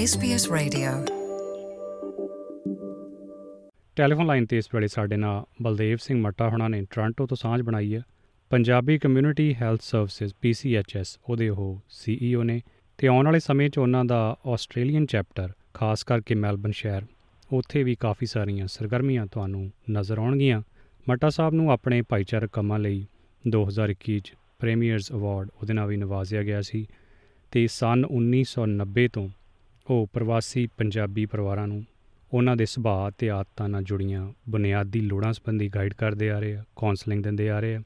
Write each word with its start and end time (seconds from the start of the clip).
SBS 0.00 0.44
Radio. 0.54 0.90
Telephone 3.96 4.26
line 4.26 4.46
ਤੇ 4.46 4.58
ਇਸ 4.58 4.68
ਵੇਲੇ 4.74 4.86
ਸਾਡੇ 4.86 5.16
ਨਾਲ 5.16 5.44
ਬਲਦੇਵ 5.62 5.96
ਸਿੰਘ 5.96 6.20
ਮੱਟਾ 6.20 6.48
ਹੁਣਾਂ 6.48 6.70
ਨੇ 6.70 6.82
ਟੋਰਾਂਟੋ 6.82 7.26
ਤੋਂ 7.26 7.36
ਸਾਂਝ 7.36 7.62
ਬਣਾਈ 7.62 7.94
ਹੈ। 7.94 8.02
Punjabi 8.50 8.98
community 8.98 9.54
health 9.54 9.80
services 9.82 10.32
PCHS 10.32 11.20
ਉਹਦੇ 11.28 11.48
ਉਹ 11.48 11.80
CEO 11.98 12.42
ਨੇ 12.42 12.60
ਤੇ 12.98 13.06
ਆਉਣ 13.06 13.24
ਵਾਲੇ 13.24 13.38
ਸਮੇਂ 13.38 13.70
'ਚ 13.70 13.78
ਉਹਨਾਂ 13.78 14.04
ਦਾ 14.04 14.36
ਆਸਟ੍ਰੇਲੀਅਨ 14.46 15.06
ਚੈਪਟਰ 15.06 15.52
ਖਾਸ 15.74 16.04
ਕਰਕੇ 16.04 16.34
ਮੈਲਬਨ 16.34 16.70
ਸ਼ਹਿਰ, 16.70 17.02
ਉੱਥੇ 17.52 17.82
ਵੀ 17.82 17.94
ਕਾਫੀ 17.94 18.26
ਸਾਰੀਆਂ 18.26 18.66
ਸਰਗਰਮੀਆਂ 18.66 19.26
ਤੁਹਾਨੂੰ 19.26 19.70
ਨਜ਼ਰ 19.90 20.18
ਆਉਣਗੀਆਂ। 20.18 20.62
ਮੱਟਾ 21.08 21.28
ਸਾਹਿਬ 21.28 21.54
ਨੂੰ 21.54 21.70
ਆਪਣੇ 21.70 22.02
ਭਾਈਚਾਰਕ 22.02 22.50
ਕੰਮਾਂ 22.52 22.78
ਲਈ 22.78 23.06
2021 23.48 24.18
'ਚ 24.18 24.34
ਪ੍ਰੀਮੀਅਰਸ 24.58 25.12
ਅਵਾਰਡ 25.12 25.48
ਉਹਦੇ 25.60 25.74
ਨਾਲ 25.74 25.88
ਵੀ 25.88 25.96
ਨਵਾਜ਼ਿਆ 25.96 26.42
ਗਿਆ 26.42 26.62
ਸੀ 26.62 26.86
ਤੇ 27.50 27.66
ਸਨ 27.66 28.04
1990 28.10 29.08
ਤੋਂ 29.08 29.28
ਉਹ 29.90 30.08
ਪ੍ਰਵਾਸੀ 30.12 30.66
ਪੰਜਾਬੀ 30.66 31.26
ਪਰਿਵਾਰਾਂ 31.26 31.68
ਨੂੰ 31.68 31.84
ਉਹਨਾਂ 32.32 32.56
ਦੇ 32.56 32.66
ਸੁਭਾਅ 32.66 33.10
ਤੇ 33.10 33.30
ਆਦਤਾਂ 33.30 33.68
ਨਾਲ 33.68 33.82
ਜੁੜੀਆਂ 33.82 34.32
ਬੁਨਿਆਦੀ 34.48 35.00
ਲੋੜਾਂ 35.00 35.32
ਸੰਬੰਧੀ 35.32 35.68
ਗਾਈਡ 35.68 35.94
ਕਰਦੇ 35.94 36.30
ਆ 36.30 36.38
ਰਹੇ 36.38 36.56
ਆ 36.56 36.64
ਕਾਉਂਸਲਿੰਗ 36.76 37.22
ਦਿੰਦੇ 37.22 37.50
ਆ 37.50 37.60
ਰਹੇ 37.60 37.76
ਆ 37.76 37.80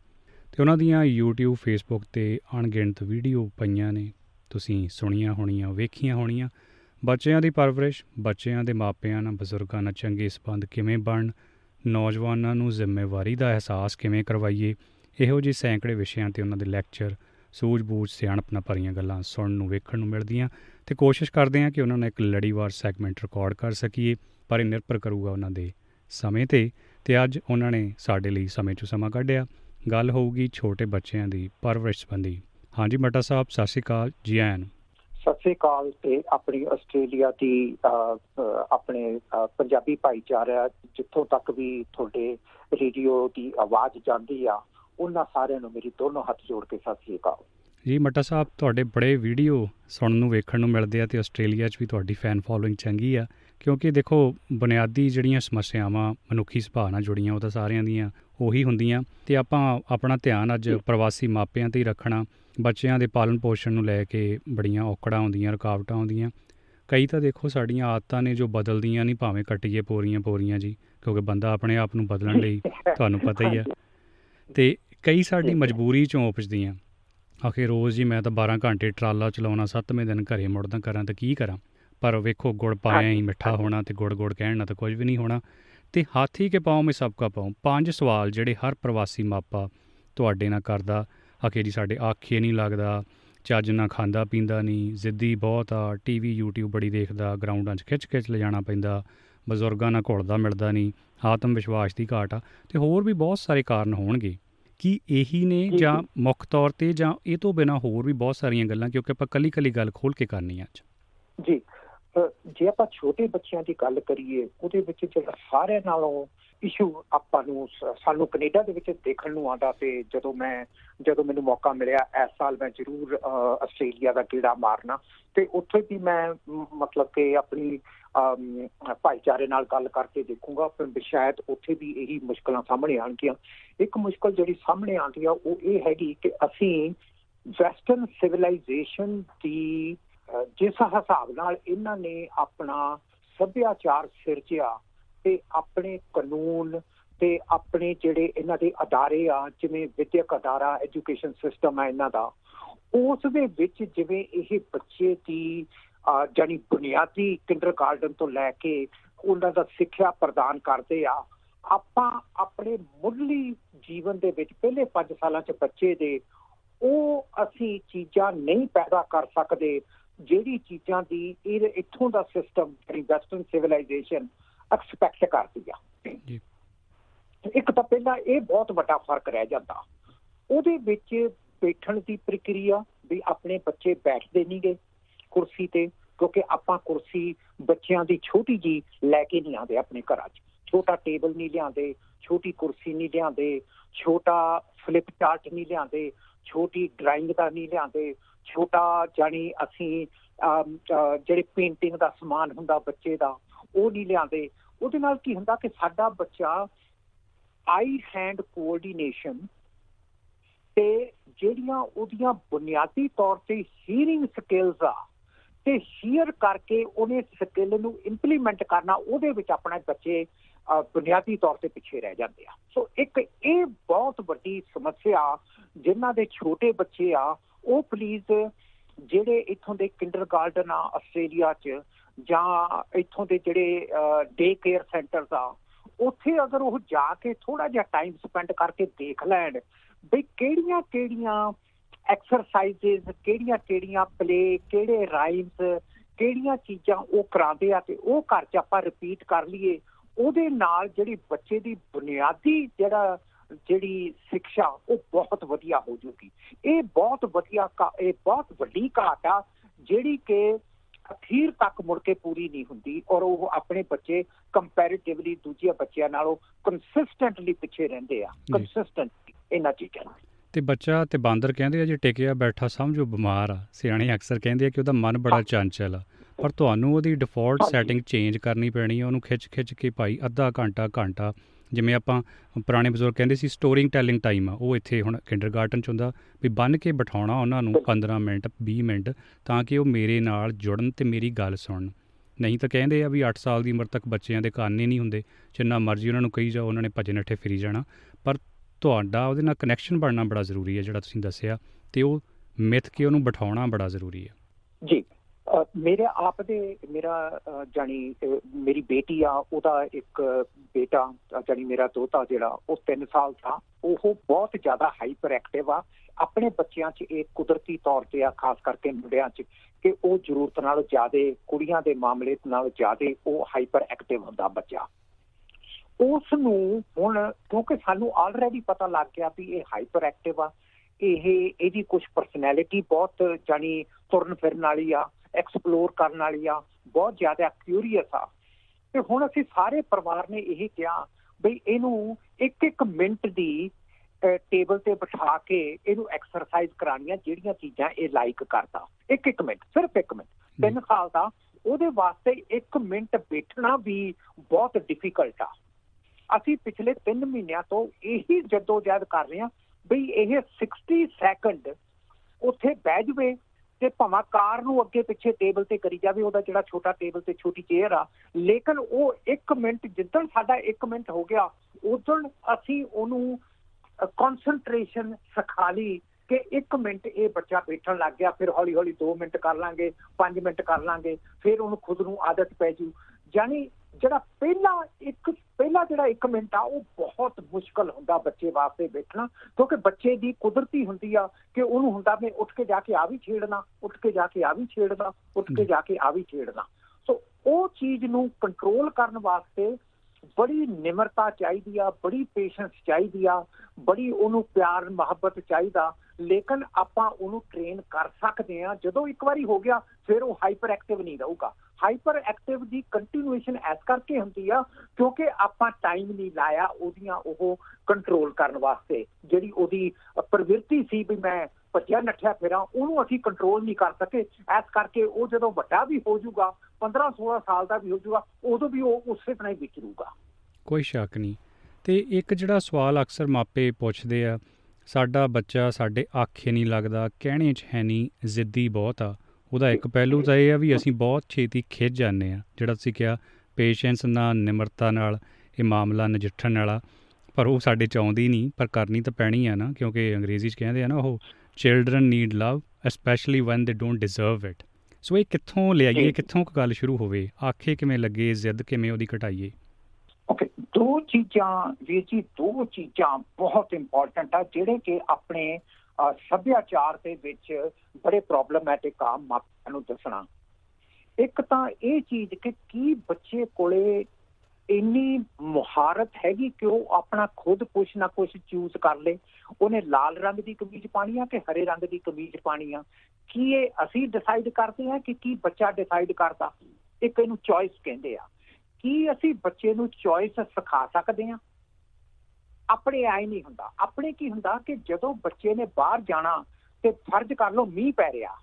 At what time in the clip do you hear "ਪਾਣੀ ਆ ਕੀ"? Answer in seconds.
482.45-483.53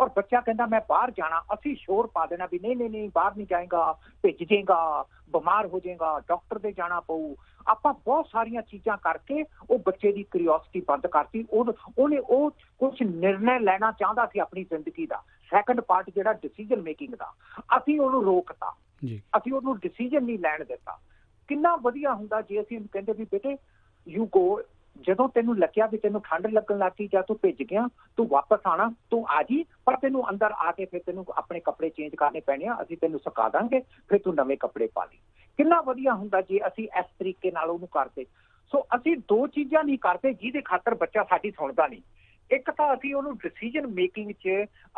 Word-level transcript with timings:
ਔਰ 0.00 0.10
ਬੱਚਾ 0.16 0.40
ਕਹਿੰਦਾ 0.40 0.66
ਮੈਂ 0.66 0.80
ਬਾਹਰ 0.88 1.10
ਜਾਣਾ 1.10 1.42
ਅਸੀਂ 1.54 1.76
ਸ਼ੋਰ 1.76 2.06
ਪਾ 2.06 2.26
ਦੇਣਾ 2.26 2.46
ਵੀ 2.46 2.58
ਨਹੀਂ 2.58 2.76
ਨਹੀਂ 2.76 2.90
ਨਹੀਂ 2.90 3.10
ਬਾਹਰ 3.14 3.36
ਨਹੀਂ 3.36 3.46
ਜਾਏਗਾ 3.50 3.98
ਭਿੱਜ 4.22 4.44
ਜਾਏਗਾ 4.44 5.02
ਬਿਮਾਰ 5.02 5.66
ਹੋ 5.66 5.80
ਜਾਏਗਾ 5.80 6.20
ਡਾਕਟਰ 6.28 6.58
ਦੇ 6.58 6.72
ਜਾਣਾ 6.72 7.00
ਪਊ। 7.00 7.34
ਆਪਾਂ 7.66 7.94
ਬਹੁਤ 7.94 8.26
ਸਾਰੀਆਂ 8.32 8.62
ਚੀਜ਼ਾਂ 8.62 8.96
ਕਰਕੇ 8.96 9.44
ਉਹ 9.70 9.78
ਬੱਚੇ 9.78 10.12
ਦੀ 10.12 10.22
ਕਿਉਰਿਓਸਿਟੀ 10.22 10.80
ਬੰਦ 10.80 11.06
ਕਰਤੀ। 11.06 11.46
ਉਹ 11.50 11.72
ਉਹਨੇ 11.98 12.18
ਉਹ 12.18 12.50
ਕੁਝ 12.50 13.02
ਨਿਰਣੈ 13.02 13.58
ਲੈਣਾ 13.60 13.92
ਚਾਹੁੰਦਾ 13.92 14.26
ਸੀ 14.26 14.38
ਆਪਣੀ 14.38 14.64
ਜ਼ਿੰਦਗੀ 14.64 15.06
ਦਾ। 15.06 15.22
ਸੈਕੰਡ 15.50 15.80
ਪਾਰਟ 15.80 16.10
ਜਿਹੜਾ 16.10 16.32
ਡਿਸੀਜਨ 16.32 16.82
ਮੇਕਿੰਗ 16.82 17.14
ਦਾ। 17.14 17.32
ਅਸੀਂ 17.76 18.00
ਉਹਨੂੰ 18.00 18.24
ਰੋਕਤਾ। 18.24 18.74
ਜੀ। 19.04 19.22
ਅਸੀਂ 19.36 19.52
ਉਹਨੂੰ 19.52 19.78
ਡਿਸੀਜਨ 19.78 20.24
ਨਹੀਂ 20.24 20.38
ਲੈਣ 20.38 20.64
ਦਿੱਤਾ। 20.64 20.98
ਕਿੰਨਾ 21.48 21.76
ਵਧੀਆ 21.76 22.14
ਹੁੰਦਾ 22.14 22.40
ਜੇ 22.40 22.60
ਅਸੀਂ 22.60 22.76
ਉਹਨੂੰ 22.76 22.88
ਕਹਿੰਦੇ 22.92 23.12
ਵੀ 23.12 23.24
ਬੇਟੇ 23.24 23.56
ਯੂ 24.08 24.26
ਗੋ 24.26 24.62
ਜਦੋਂ 25.00 25.28
ਤੈਨੂੰ 25.28 25.58
ਲੱਗਿਆ 25.58 25.86
ਵੀ 25.86 25.98
ਤੈਨੂੰ 25.98 26.20
ਠੰਡ 26.20 26.46
ਲੱਗਣ 26.46 26.78
ਲੱਗੀ 26.78 27.08
ਜਾਂ 27.12 27.22
ਤੂੰ 27.22 27.38
ਭਿੱਜ 27.42 27.62
ਗਿਆ, 27.62 27.88
ਤੂੰ 28.16 28.28
ਵਾਪਸ 28.28 28.60
ਆਣਾ 28.66 28.92
ਤੂੰ 29.10 29.26
ਆ 29.28 29.42
ਜੀ, 29.42 29.64
ਪਰ 29.84 29.96
ਤੈਨੂੰ 29.96 30.30
ਅੰਦਰ 30.30 30.50
ਆ 30.50 30.72
ਕੇ 30.72 30.84
ਫਿਰ 30.84 31.00
ਤੈਨੂੰ 31.06 31.24
ਆਪਣੇ 31.36 31.60
ਕੱਪੜੇ 31.60 31.90
ਚੇਂਜ 31.90 32.14
ਕਰਨੇ 32.14 32.40
ਪੈਣੇ 32.40 32.66
ਆ, 32.66 32.76
ਅਸੀਂ 32.82 32.96
ਤੈਨੂੰ 32.96 33.20
ਸੁਕਾ 33.20 33.48
ਦਾਂਗੇ, 33.48 33.80
ਫਿਰ 33.80 34.18
ਤੂੰ 34.18 34.34
ਨਵੇਂ 34.34 34.56
ਕੱਪੜੇ 34.56 34.88
ਪਾ 34.94 35.04
ਲਈ। 35.04 35.18
ਕਿੰਨਾ 35.56 35.80
ਵਧੀਆ 35.80 36.14
ਹੁੰਦਾ 36.14 36.40
ਜੇ 36.40 36.60
ਅਸੀਂ 36.66 36.88
ਇਸ 36.98 37.06
ਤਰੀਕੇ 37.18 37.50
ਨਾਲ 37.50 37.70
ਉਹਨੂੰ 37.70 37.88
ਕਰਦੇ। 37.88 38.24
ਸੋ 38.72 38.86
ਅਸੀਂ 38.96 39.16
ਦੋ 39.16 39.46
ਚੀਜ਼ਾਂ 39.46 39.84
ਨਹੀਂ 39.84 39.98
ਕਰਦੇ 39.98 40.32
ਜਿਹਦੇ 40.32 40.60
ਖਾਤਰ 40.60 40.94
ਬੱਚਾ 40.94 41.24
ਸਾਡੀ 41.24 41.50
ਸੁਣਦਾ 41.50 41.86
ਨਹੀਂ। 41.86 42.02
ਇੱਕ 42.50 42.70
ਤਾਂ 42.70 42.94
ਅਸੀਂ 42.94 43.14
ਉਹਨੂੰ 43.14 43.36
ਡਿਸੀਜਨ 43.36 43.86
ਮੇਕਿੰਗ 43.86 44.30
'ਚ 44.30 44.48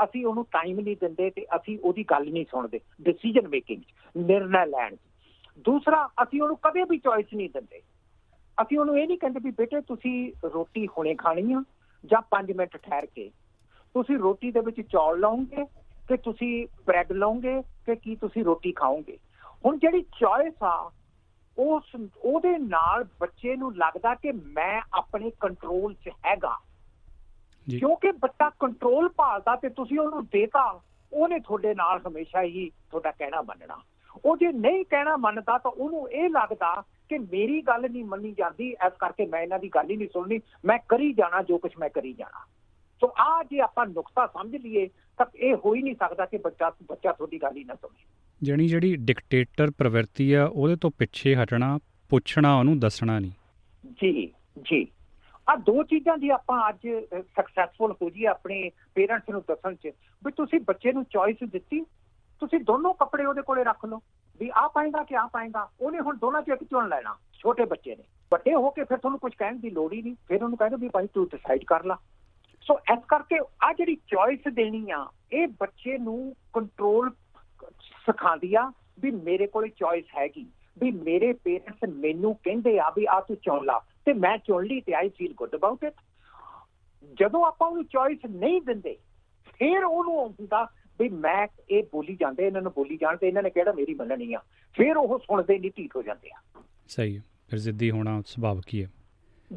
ਅਸੀਂ 0.05 0.27
ਉਹਨੂੰ 0.27 0.45
ਟਾਈਮ 0.45 0.81
ਨਹੀਂ 0.81 0.97
ਦਿੰਦੇ 1.01 1.31
ਤੇ 1.31 1.47
ਅਸੀਂ 1.57 1.79
ਉਹਦੀ 1.79 2.05
ਗੱਲ 2.05 2.31
ਨਹੀਂ 2.33 2.45
ਸੁਣਦੇ। 2.51 2.81
ਡਿਸੀਜਨ 3.03 3.49
ਮੇਕਿੰਗ 3.49 3.83
'ਚ, 3.83 3.87
ਨਿਰਣਾ 4.17 4.65
ਲੈਣ 4.65 4.97
'ਚ। 4.97 5.10
ਦੂਸਰਾ 5.59 6.09
ਅਸੀਂ 6.23 6.43
ਉਹਨੂੰ 6.43 6.57
ਕਦੇ 6.57 6.85
ਵੀ 6.85 6.99
ਚੋਇਸ 6.99 7.27
ਨਹੀਂ 7.35 7.49
ਦਿੰਦੇ। 7.49 7.81
ਅਸੀਂ 8.63 8.79
ਉਹਨੂੰ 8.79 8.99
ਇਹ 8.99 9.09
ਨਹੀਂ 9.09 9.19
ਕਹਿੰਦੇ 9.19 9.41
ਵੀ 9.45 9.51
ਬੇਟੇ 9.51 9.81
ਤੁਸੀਂ 9.81 10.33
ਰੋਟੀ 10.45 10.87
ਹੁਣੇ 10.87 11.15
ਖਾਣੀ 11.15 11.53
ਆ 11.53 11.63
ਜਾਂ 12.05 12.23
5 12.31 12.53
ਮਿੰਟ 12.57 12.77
ਠਹਿਰ 12.77 13.07
ਕੇ। 13.07 13.31
ਤੁਸੀਂ 13.95 14.19
ਰੋਟੀ 14.19 14.51
ਦੇ 14.51 14.61
ਵਿੱਚ 14.61 14.81
ਚੌਲ 14.81 15.21
ਲਾਉਂਗੇ 15.21 15.65
ਕਿ 16.09 16.17
ਤੁਸੀਂ 16.17 16.67
ਬ੍ਰੈਡ 16.87 17.13
ਲਓਗੇ 17.13 17.63
ਕਿ 17.63 17.97
ਕੀ 17.97 18.17
ਤੁਸੀਂ 18.17 18.45
ਰੋਟੀ 18.45 18.73
ਖਾਓਗੇ। 18.73 19.19
ਹੁਣ 19.65 19.79
ਜਿਹੜੀ 19.79 20.03
ਚੋਇਸ 20.03 20.55
ਆ 20.63 20.91
ਉਸ 21.59 21.85
ਉਹਦੇ 22.19 22.59
ਨਾਲ 22.59 23.05
ਬੱਚੇ 23.21 23.57
ਨੂੰ 23.57 23.77
ਲੱਗਦਾ 23.77 24.15
ਕਿ 24.15 24.33
ਮੈਂ 24.33 24.83
ਆਪਣੇ 24.95 25.31
ਕੰਟਰੋਲ 25.41 25.95
'ਚ 25.95 26.09
ਹੈਗਾ। 26.27 26.59
ਕਿਉਂਕਿ 27.79 28.13
ਬੱਚਾ 28.13 28.51
ਕੰਟਰੋਲ 28.51 29.09
ਭਾਲਦਾ 29.09 29.57
ਤੇ 29.57 29.69
ਤੁਸੀਂ 29.69 29.99
ਉਹਨੂੰ 29.99 30.27
ਦੇਤਾ 30.27 30.81
ਉਹਨੇ 31.13 31.39
ਤੁਹਾਡੇ 31.39 31.75
ਨਾਲ 31.75 32.01
ਹਮੇਸ਼ਾ 32.09 32.43
ਹੀ 32.43 32.71
ਤੁਹਾਡਾ 32.91 33.11
ਕਹਿਣਾ 33.11 33.43
ਮੰਨਣਾ। 33.43 33.79
ਉਹ 34.25 34.37
ਜੇ 34.37 34.53
ਨਹੀਂ 34.53 34.85
ਕਹਿਣਾ 34.85 35.17
ਮੰਨਦਾ 35.17 35.59
ਤਾਂ 35.59 35.71
ਉਹਨੂੰ 35.71 36.11
ਇਹ 36.11 36.31
ਲੱਗਦਾ 36.31 36.81
ਕਿ 36.81 37.19
ਮੇਰੀ 37.19 37.63
ਗੱਲ 37.63 37.91
ਨਹੀਂ 37.91 38.05
ਮੰਨੀ 38.05 38.35
ਜਾਂਦੀ 38.39 38.69
ਇਸ 38.69 38.93
ਕਰਕੇ 38.99 39.27
ਮੈਂ 39.27 39.43
ਇਹਨਾਂ 39.43 39.59
ਦੀ 39.59 39.69
ਗੱਲ 39.69 39.91
ਹੀ 39.91 39.97
ਨਹੀਂ 39.97 40.09
ਸੁਣਨੀ 40.13 40.41
ਮੈਂ 40.65 40.79
ਕਰੀ 40.89 41.13
ਜਾਣਾ 41.13 41.43
ਜੋ 41.43 41.59
ਕੁਝ 41.59 41.73
ਮੈਂ 41.79 41.91
ਕਰੀ 41.91 42.13
ਜਾਣਾ। 42.13 42.45
ਸੋ 43.01 43.15
ਆ 43.19 43.45
ਜੇ 43.45 43.61
ਆਪਾਂ 43.61 43.87
ਨੁਕਤਾ 43.87 44.27
ਸਮਝ 44.27 44.57
ਲਈਏ 44.57 44.89
ਤਾਂ 45.17 45.27
ਇਹ 45.37 45.55
ਹੋ 45.55 45.75
ਹੀ 45.75 45.83
ਨਹੀਂ 45.83 45.95
ਸਕਦਾ 45.95 46.27
ਕਿ 46.27 46.39
ਬੱਚਾ 46.39 46.71
ਬੱਚਾ 46.71 47.13
ਤੁਹਾਡੀ 47.13 47.43
ਗੱਲ 47.43 47.57
ਹੀ 47.57 47.65
ਨਾ 47.65 47.75
ਸੁਣੇ। 47.75 48.05
ਜਣੀ 48.43 48.69
ਜਿਹੜੀ 48.69 48.97
ਡਿਕਟੇਟਰ 48.97 49.71
ਪ੍ਰਵਿਰਤੀ 49.71 50.33
ਆ 50.33 50.51
ਉਹਦੇ 50.53 50.77
ਤੋਂ 50.77 50.91
ਪਿੱਛੇ 50.99 51.37
ਹਟਣਾ 51.37 51.79
ਪੁੱਛਣਾ 52.09 52.59
ਉਹਨੂੰ 52.59 52.79
ਦੱਸਣਾ 52.79 53.19
ਨਹੀਂ। 53.19 53.31
ਜੀ 54.03 54.27
ਜੀ। 54.63 54.87
ਆ 55.49 55.57
ਦੋ 55.57 55.83
ਚੀਜ਼ਾਂ 55.83 56.19
ਦੀ 56.19 56.29
ਆਪਾਂ 56.29 56.69
ਅੱਜ 56.69 56.89
ਸਕਸੈਸਫੁਲ 57.21 57.93
ਹੋ 58.03 58.11
ਜੀ 58.11 58.25
ਆਪਣੇ 58.25 58.71
ਪੇਰੈਂਟਸ 58.95 59.31
ਨੂੰ 59.31 59.43
ਦੱਸਣ 59.49 59.75
ਚ। 59.75 59.87
ਵੀ 60.27 60.33
ਤੁਸੀਂ 60.33 60.61
ਬੱਚੇ 60.61 60.93
ਨੂੰ 60.93 61.05
ਚੋਇਸ 61.05 61.37
ਦਿੱਤੀ? 61.49 61.81
ਤੁਸੀਂ 62.41 62.59
ਦੋਨੋਂ 62.61 62.93
ਕੱਪੜੇ 62.95 63.25
ਉਹਦੇ 63.25 63.43
ਕੋਲੇ 63.43 63.65
ਰੱਖ 63.65 63.85
ਲਓ। 63.85 64.01
ਵੀ 64.41 64.51
ਆ 64.57 64.67
ਪਾਏਗਾ 64.69 65.03
ਕਿ 65.05 65.17
ਆ 65.17 65.27
ਪਾਏਗਾ, 65.27 65.69
ਉਹਨੇ 65.81 66.01
ਹੁਣ 66.01 66.17
ਦੋਨਾਂ 66.17 66.43
ਚੋਂ 66.43 66.55
ਇੱਕ 66.55 66.65
ਚੁਣ 66.65 66.89
ਲੈਣਾ, 66.89 67.17
ਛੋਟੇ 67.41 67.65
ਬੱਚੇ 67.65 67.97
ਨੇ। 67.97 68.05
ਵੱਡੇ 68.33 68.55
ਹੋ 68.55 68.71
ਕੇ 68.71 68.85
ਫਿਰ 68.85 68.99
ਤੁਹਾਨੂੰ 68.99 69.19
ਕੁਝ 69.19 69.33
ਕਹਿਣ 69.35 69.59
ਦੀ 69.59 69.71
ਲੋੜ 69.71 69.93
ਹੀ 69.93 70.03
ਨਹੀਂ। 70.03 70.15
ਫਿਰ 70.29 70.43
ਉਹਨੂੰ 70.45 70.59
ਕਹਿੰਦੇ 70.59 70.77
ਵੀ 70.77 70.89
ਭਾਈ 70.89 71.07
ਤੂੰ 71.07 71.27
ਡਿਸਾਈਡ 71.27 71.65
ਕਰ 71.65 71.85
ਲੈ। 71.85 71.95
ਸੋ 72.63 72.79
ਇਸ 72.93 73.05
ਕਰਕੇ 73.09 73.39
ਆ 73.63 73.73
ਜਿਹੜੀ 73.73 73.97
ਚੋਇਸ 74.09 74.53
ਦੇਣੀ 74.55 74.91
ਆ, 74.91 75.07
ਇਹ 75.33 75.47
ਬੱਚੇ 75.61 75.99
ਨੂੰ 75.99 76.35
ਕੰਟਰੋਲ 76.55 77.11
ਸਿਖਾਉਂਦੀ 78.07 78.55
ਆ 78.55 78.71
ਵੀ 79.01 79.11
ਮੇਰੇ 79.11 79.47
ਕੋਲੇ 79.47 79.69
ਚੋਇਸ 79.69 80.05
ਹੈਗੀ। 80.19 80.47
ਵੀ 80.81 80.91
ਮੇਰੇ 80.91 81.33
ਪੇਰੈਂਟਸ 81.45 81.89
ਮੈਨੂੰ 81.95 82.35
ਕਹਿੰਦੇ 82.45 82.79
ਆ 82.79 82.91
ਵੀ 82.91 83.07
ਆ 83.11 83.21
ਤੂੰ 83.21 83.37
ਚੁਣ 83.37 83.65
ਲਾ। 83.65 83.81
ਤੇ 84.05 84.13
ਮੈਂ 84.15 84.37
ਚੁਣ 84.39 84.65
ਲਈ 84.67 84.81
ਤੇ 84.81 84.95
I 84.95 85.09
feel 85.09 85.35
good 85.35 85.57
about 85.57 85.85
it 85.85 85.95
ਜਦੋਂ 87.19 87.45
ਆਪਾਂ 87.45 87.69
ਉਹਨੂੰ 87.69 87.85
ਚੋਇਸ 87.85 88.25
ਨਹੀਂ 88.27 88.61
ਦਿੰਦੇ, 88.63 88.97
ਫਿਰ 89.59 89.85
ਉਹਨੂੰ 89.85 90.19
ਹੁੰਦਾ 90.19 90.65
ਵੀ 91.01 91.09
ਮੈਂ 91.09 91.49
ਇਹ 91.71 91.83
ਬੋਲੀ 91.83 92.17
ਜਾਂਦੇ 92.21 92.47
ਇਹਨਾਂ 92.47 92.63
ਨੂੰ 92.63 92.73
ਬੋਲੀ 92.73 92.97
ਜਾਣ 92.97 93.17
ਤੇ 93.17 93.29
ਇਹਨਾਂ 93.29 93.43
ਨੇ 93.43 93.51
ਕਿਹੜਾ 93.51 93.73
ਮੇਰੀ 93.73 93.95
ਮੰਨਣੀ 93.95 94.35
ਆ। 94.35 94.39
ਫਿਰ 94.77 94.97
ਉਹ 94.97 95.19
ਸੁਣਦੇ 95.19 95.59
ਨਹੀਂ 95.59 95.71
ਢੀਠ 95.79 95.91
ਹੋ 95.97 96.03
ਜਾਂਦੇ 96.03 96.31
ਆ। 96.31 96.63
ਸਹੀ 96.89 97.17
ਹੈ। 97.17 97.23
ਫਿਰ 97.51 97.59
ਜ਼ਿੱਦੀ 97.59 97.91
ਹੋਣਾ 97.91 98.23
ਸੁਭਾਵਿਕ 98.27 98.75
ਹੀ 98.75 98.83
ਹੈ? 98.83 98.89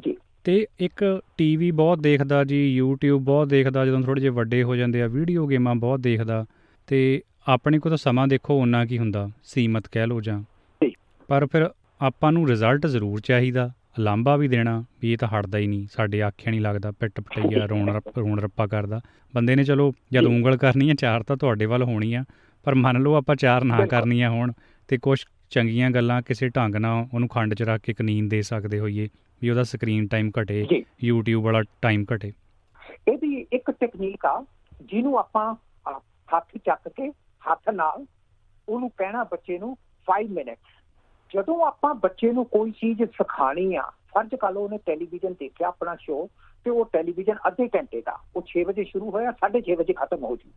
ਜੀ। 0.06 0.16
ਤੇ 0.44 0.66
ਇੱਕ 0.80 1.20
ਟੀਵੀ 1.38 1.70
ਬਹੁਤ 1.70 1.98
ਦੇਖਦਾ 1.98 2.44
ਜੀ 2.44 2.80
YouTube 2.80 3.18
ਬਹੁਤ 3.18 3.48
ਦੇਖਦਾ 3.48 3.86
ਜਦੋਂ 3.86 4.02
ਥੋੜੇ 4.02 4.20
ਜਿਹੇ 4.20 4.30
ਵੱਡੇ 4.30 4.62
ਹੋ 4.62 4.76
ਜਾਂਦੇ 4.76 5.02
ਆ 5.02 5.06
ਵੀਡੀਓ 5.06 5.46
ਗੇਮਾਂ 5.46 5.74
ਬਹੁਤ 5.74 6.00
ਦੇਖਦਾ। 6.00 6.44
ਤੇ 6.86 7.22
ਆਪਣੇ 7.48 7.78
ਕੋਲ 7.78 7.90
ਤਾਂ 7.90 7.96
ਸਮਾਂ 7.96 8.28
ਦੇਖੋ 8.28 8.62
ਉਨਾ 8.62 8.84
ਕੀ 8.84 8.98
ਹੁੰਦਾ 8.98 9.28
ਸੀਮਤ 9.44 9.88
ਕਹਿ 9.92 10.06
ਲੋ 10.06 10.20
ਜਾਂ। 10.20 10.40
ਜੀ। 10.84 10.92
ਪਰ 11.28 11.46
ਫਿਰ 11.46 11.70
ਆਪਾਂ 12.00 12.32
ਨੂੰ 12.32 12.48
ਰਿਜ਼ਲਟ 12.48 12.86
ਜ਼ਰੂਰ 12.86 13.20
ਚਾਹੀਦਾ। 13.20 13.70
ਲਾਂਬਾ 13.94 14.36
ਵੀ 14.36 14.48
ਦੇਣਾ 14.48 14.82
ਵੀ 15.00 15.12
ਇਹ 15.12 15.18
ਤਾਂ 15.18 15.28
ਹਟਦਾ 15.28 15.58
ਹੀ 15.58 15.66
ਨਹੀਂ 15.66 15.86
ਸਾਡੇ 15.92 16.22
ਆਖਿਆ 16.22 16.50
ਨਹੀਂ 16.50 16.60
ਲੱਗਦਾ 16.60 16.90
ਪਿੱਟ 16.90 17.20
ਪਟਈਆ 17.20 17.66
ਰੋਣ 17.66 17.90
ਰੋਣ 18.18 18.40
ਰੱਪਾ 18.40 18.66
ਕਰਦਾ 18.66 19.00
ਬੰਦੇ 19.34 19.56
ਨੇ 19.56 19.64
ਚਲੋ 19.64 19.92
ਜਦ। 20.12 20.26
ਉਂਗਲ 20.26 20.56
ਕਰਨੀ 20.56 20.88
ਹੈ 20.90 20.94
ਚਾਰ 20.94 21.22
ਤਾਂ 21.22 21.36
ਤੁਹਾਡੇ 21.36 21.66
ਵੱਲ 21.66 21.82
ਹੋਣੀ 21.82 22.12
ਆ 22.14 22.24
ਪਰ 22.66 22.74
ਮੰਨ 22.74 23.00
ਲਓ 23.02 23.14
ਆਪਾਂ 23.14 23.36
ਚਾਰ 23.36 23.64
ਨਾ। 23.64 23.86
ਕਰਨੀਆਂ 23.86 24.30
ਹੋਣ 24.30 24.52
ਤੇ 24.88 24.98
ਕੁਝ 24.98 25.18
ਚੰਗੀਆਂ 25.50 25.90
ਗੱਲਾਂ 25.90 26.20
ਕਿਸੇ 26.22 26.48
ਢੰਗ 26.48 26.76
ਨਾਲ 26.76 27.06
ਉਹਨੂੰ 27.14 27.28
ਖੰਡ 27.28 27.54
'ਚ 27.54 27.62
ਰੱਖ 27.62 27.82
ਕੇ 27.82 27.92
ਇੱਕ 27.92 28.02
ਨੀਂਦ 28.02 28.30
ਦੇ 28.30 28.42
ਸਕਦੇ 28.42 28.78
ਹੋਈਏ 28.78 29.08
ਵੀ 29.42 29.50
ਉਹਦਾ 29.50 29.62
ਸਕਰੀਨ 29.62 30.06
ਟਾਈਮ 30.06 30.30
ਘਟੇ 30.40 30.62
YouTube 31.06 31.40
ਵਾਲਾ 31.40 31.62
ਟਾਈਮ 31.82 32.04
ਘਟੇ 32.14 32.32
ਇਹਦੀ 33.08 33.46
ਇੱਕ 33.52 33.70
ਟੈਕਨੀਕ 33.70 34.26
ਆ 34.26 34.44
ਜਿਹਨੂੰ 34.82 35.18
ਆਪਾਂ 35.18 35.54
ਹੱਥ 36.28 36.56
ਚੱਕ 36.56 36.88
ਕੇ 36.88 37.08
ਹੱਥ 37.42 37.70
ਨਾਲ 37.70 38.04
ਉਹਨੂੰ 38.68 38.90
ਕਹਿਣਾ 38.90 39.24
ਬੱਚੇ 39.24 39.58
ਨੂੰ 39.58 39.76
5 40.08 40.30
ਮਿੰਟ 40.30 40.48
ਜਦੋਂ 41.34 41.66
ਆਪਾਂ 41.66 41.94
ਬੱਚੇ 41.94 42.32
ਨੂੰ 42.32 42.44
ਕੋਈ 42.44 42.70
ਚੀਜ਼ 42.70 43.02
ਸਿਖਾਣੀ 43.02 43.74
ਆ, 43.74 43.82
ਫਰਜ਼ 43.82 44.34
ਕਰ 44.34 44.52
ਲਓ 44.52 44.62
ਉਹਨੇ 44.64 44.78
ਟੈਲੀਵਿਜ਼ਨ 44.78 45.32
ਦੇਖਿਆ 45.32 45.68
ਆਪਣਾ 45.68 45.96
ਸ਼ੋਅ 45.96 46.26
ਤੇ 46.64 46.70
ਉਹ 46.70 46.84
ਟੈਲੀਵਿਜ਼ਨ 46.92 47.38
ਅੱਧੇ 47.48 47.68
ਘੰਟੇ 47.68 48.00
ਦਾ, 48.00 48.18
ਉਹ 48.36 48.42
6 48.42 48.64
ਵਜੇ 48.64 48.84
ਸ਼ੁਰੂ 48.84 49.10
ਹੋਇਆ 49.10 49.32
6:30 49.32 49.74
ਵਜੇ 49.74 49.92
ਖਤਮ 49.92 50.24
ਹੋ 50.24 50.36
ਜੂ। 50.36 50.50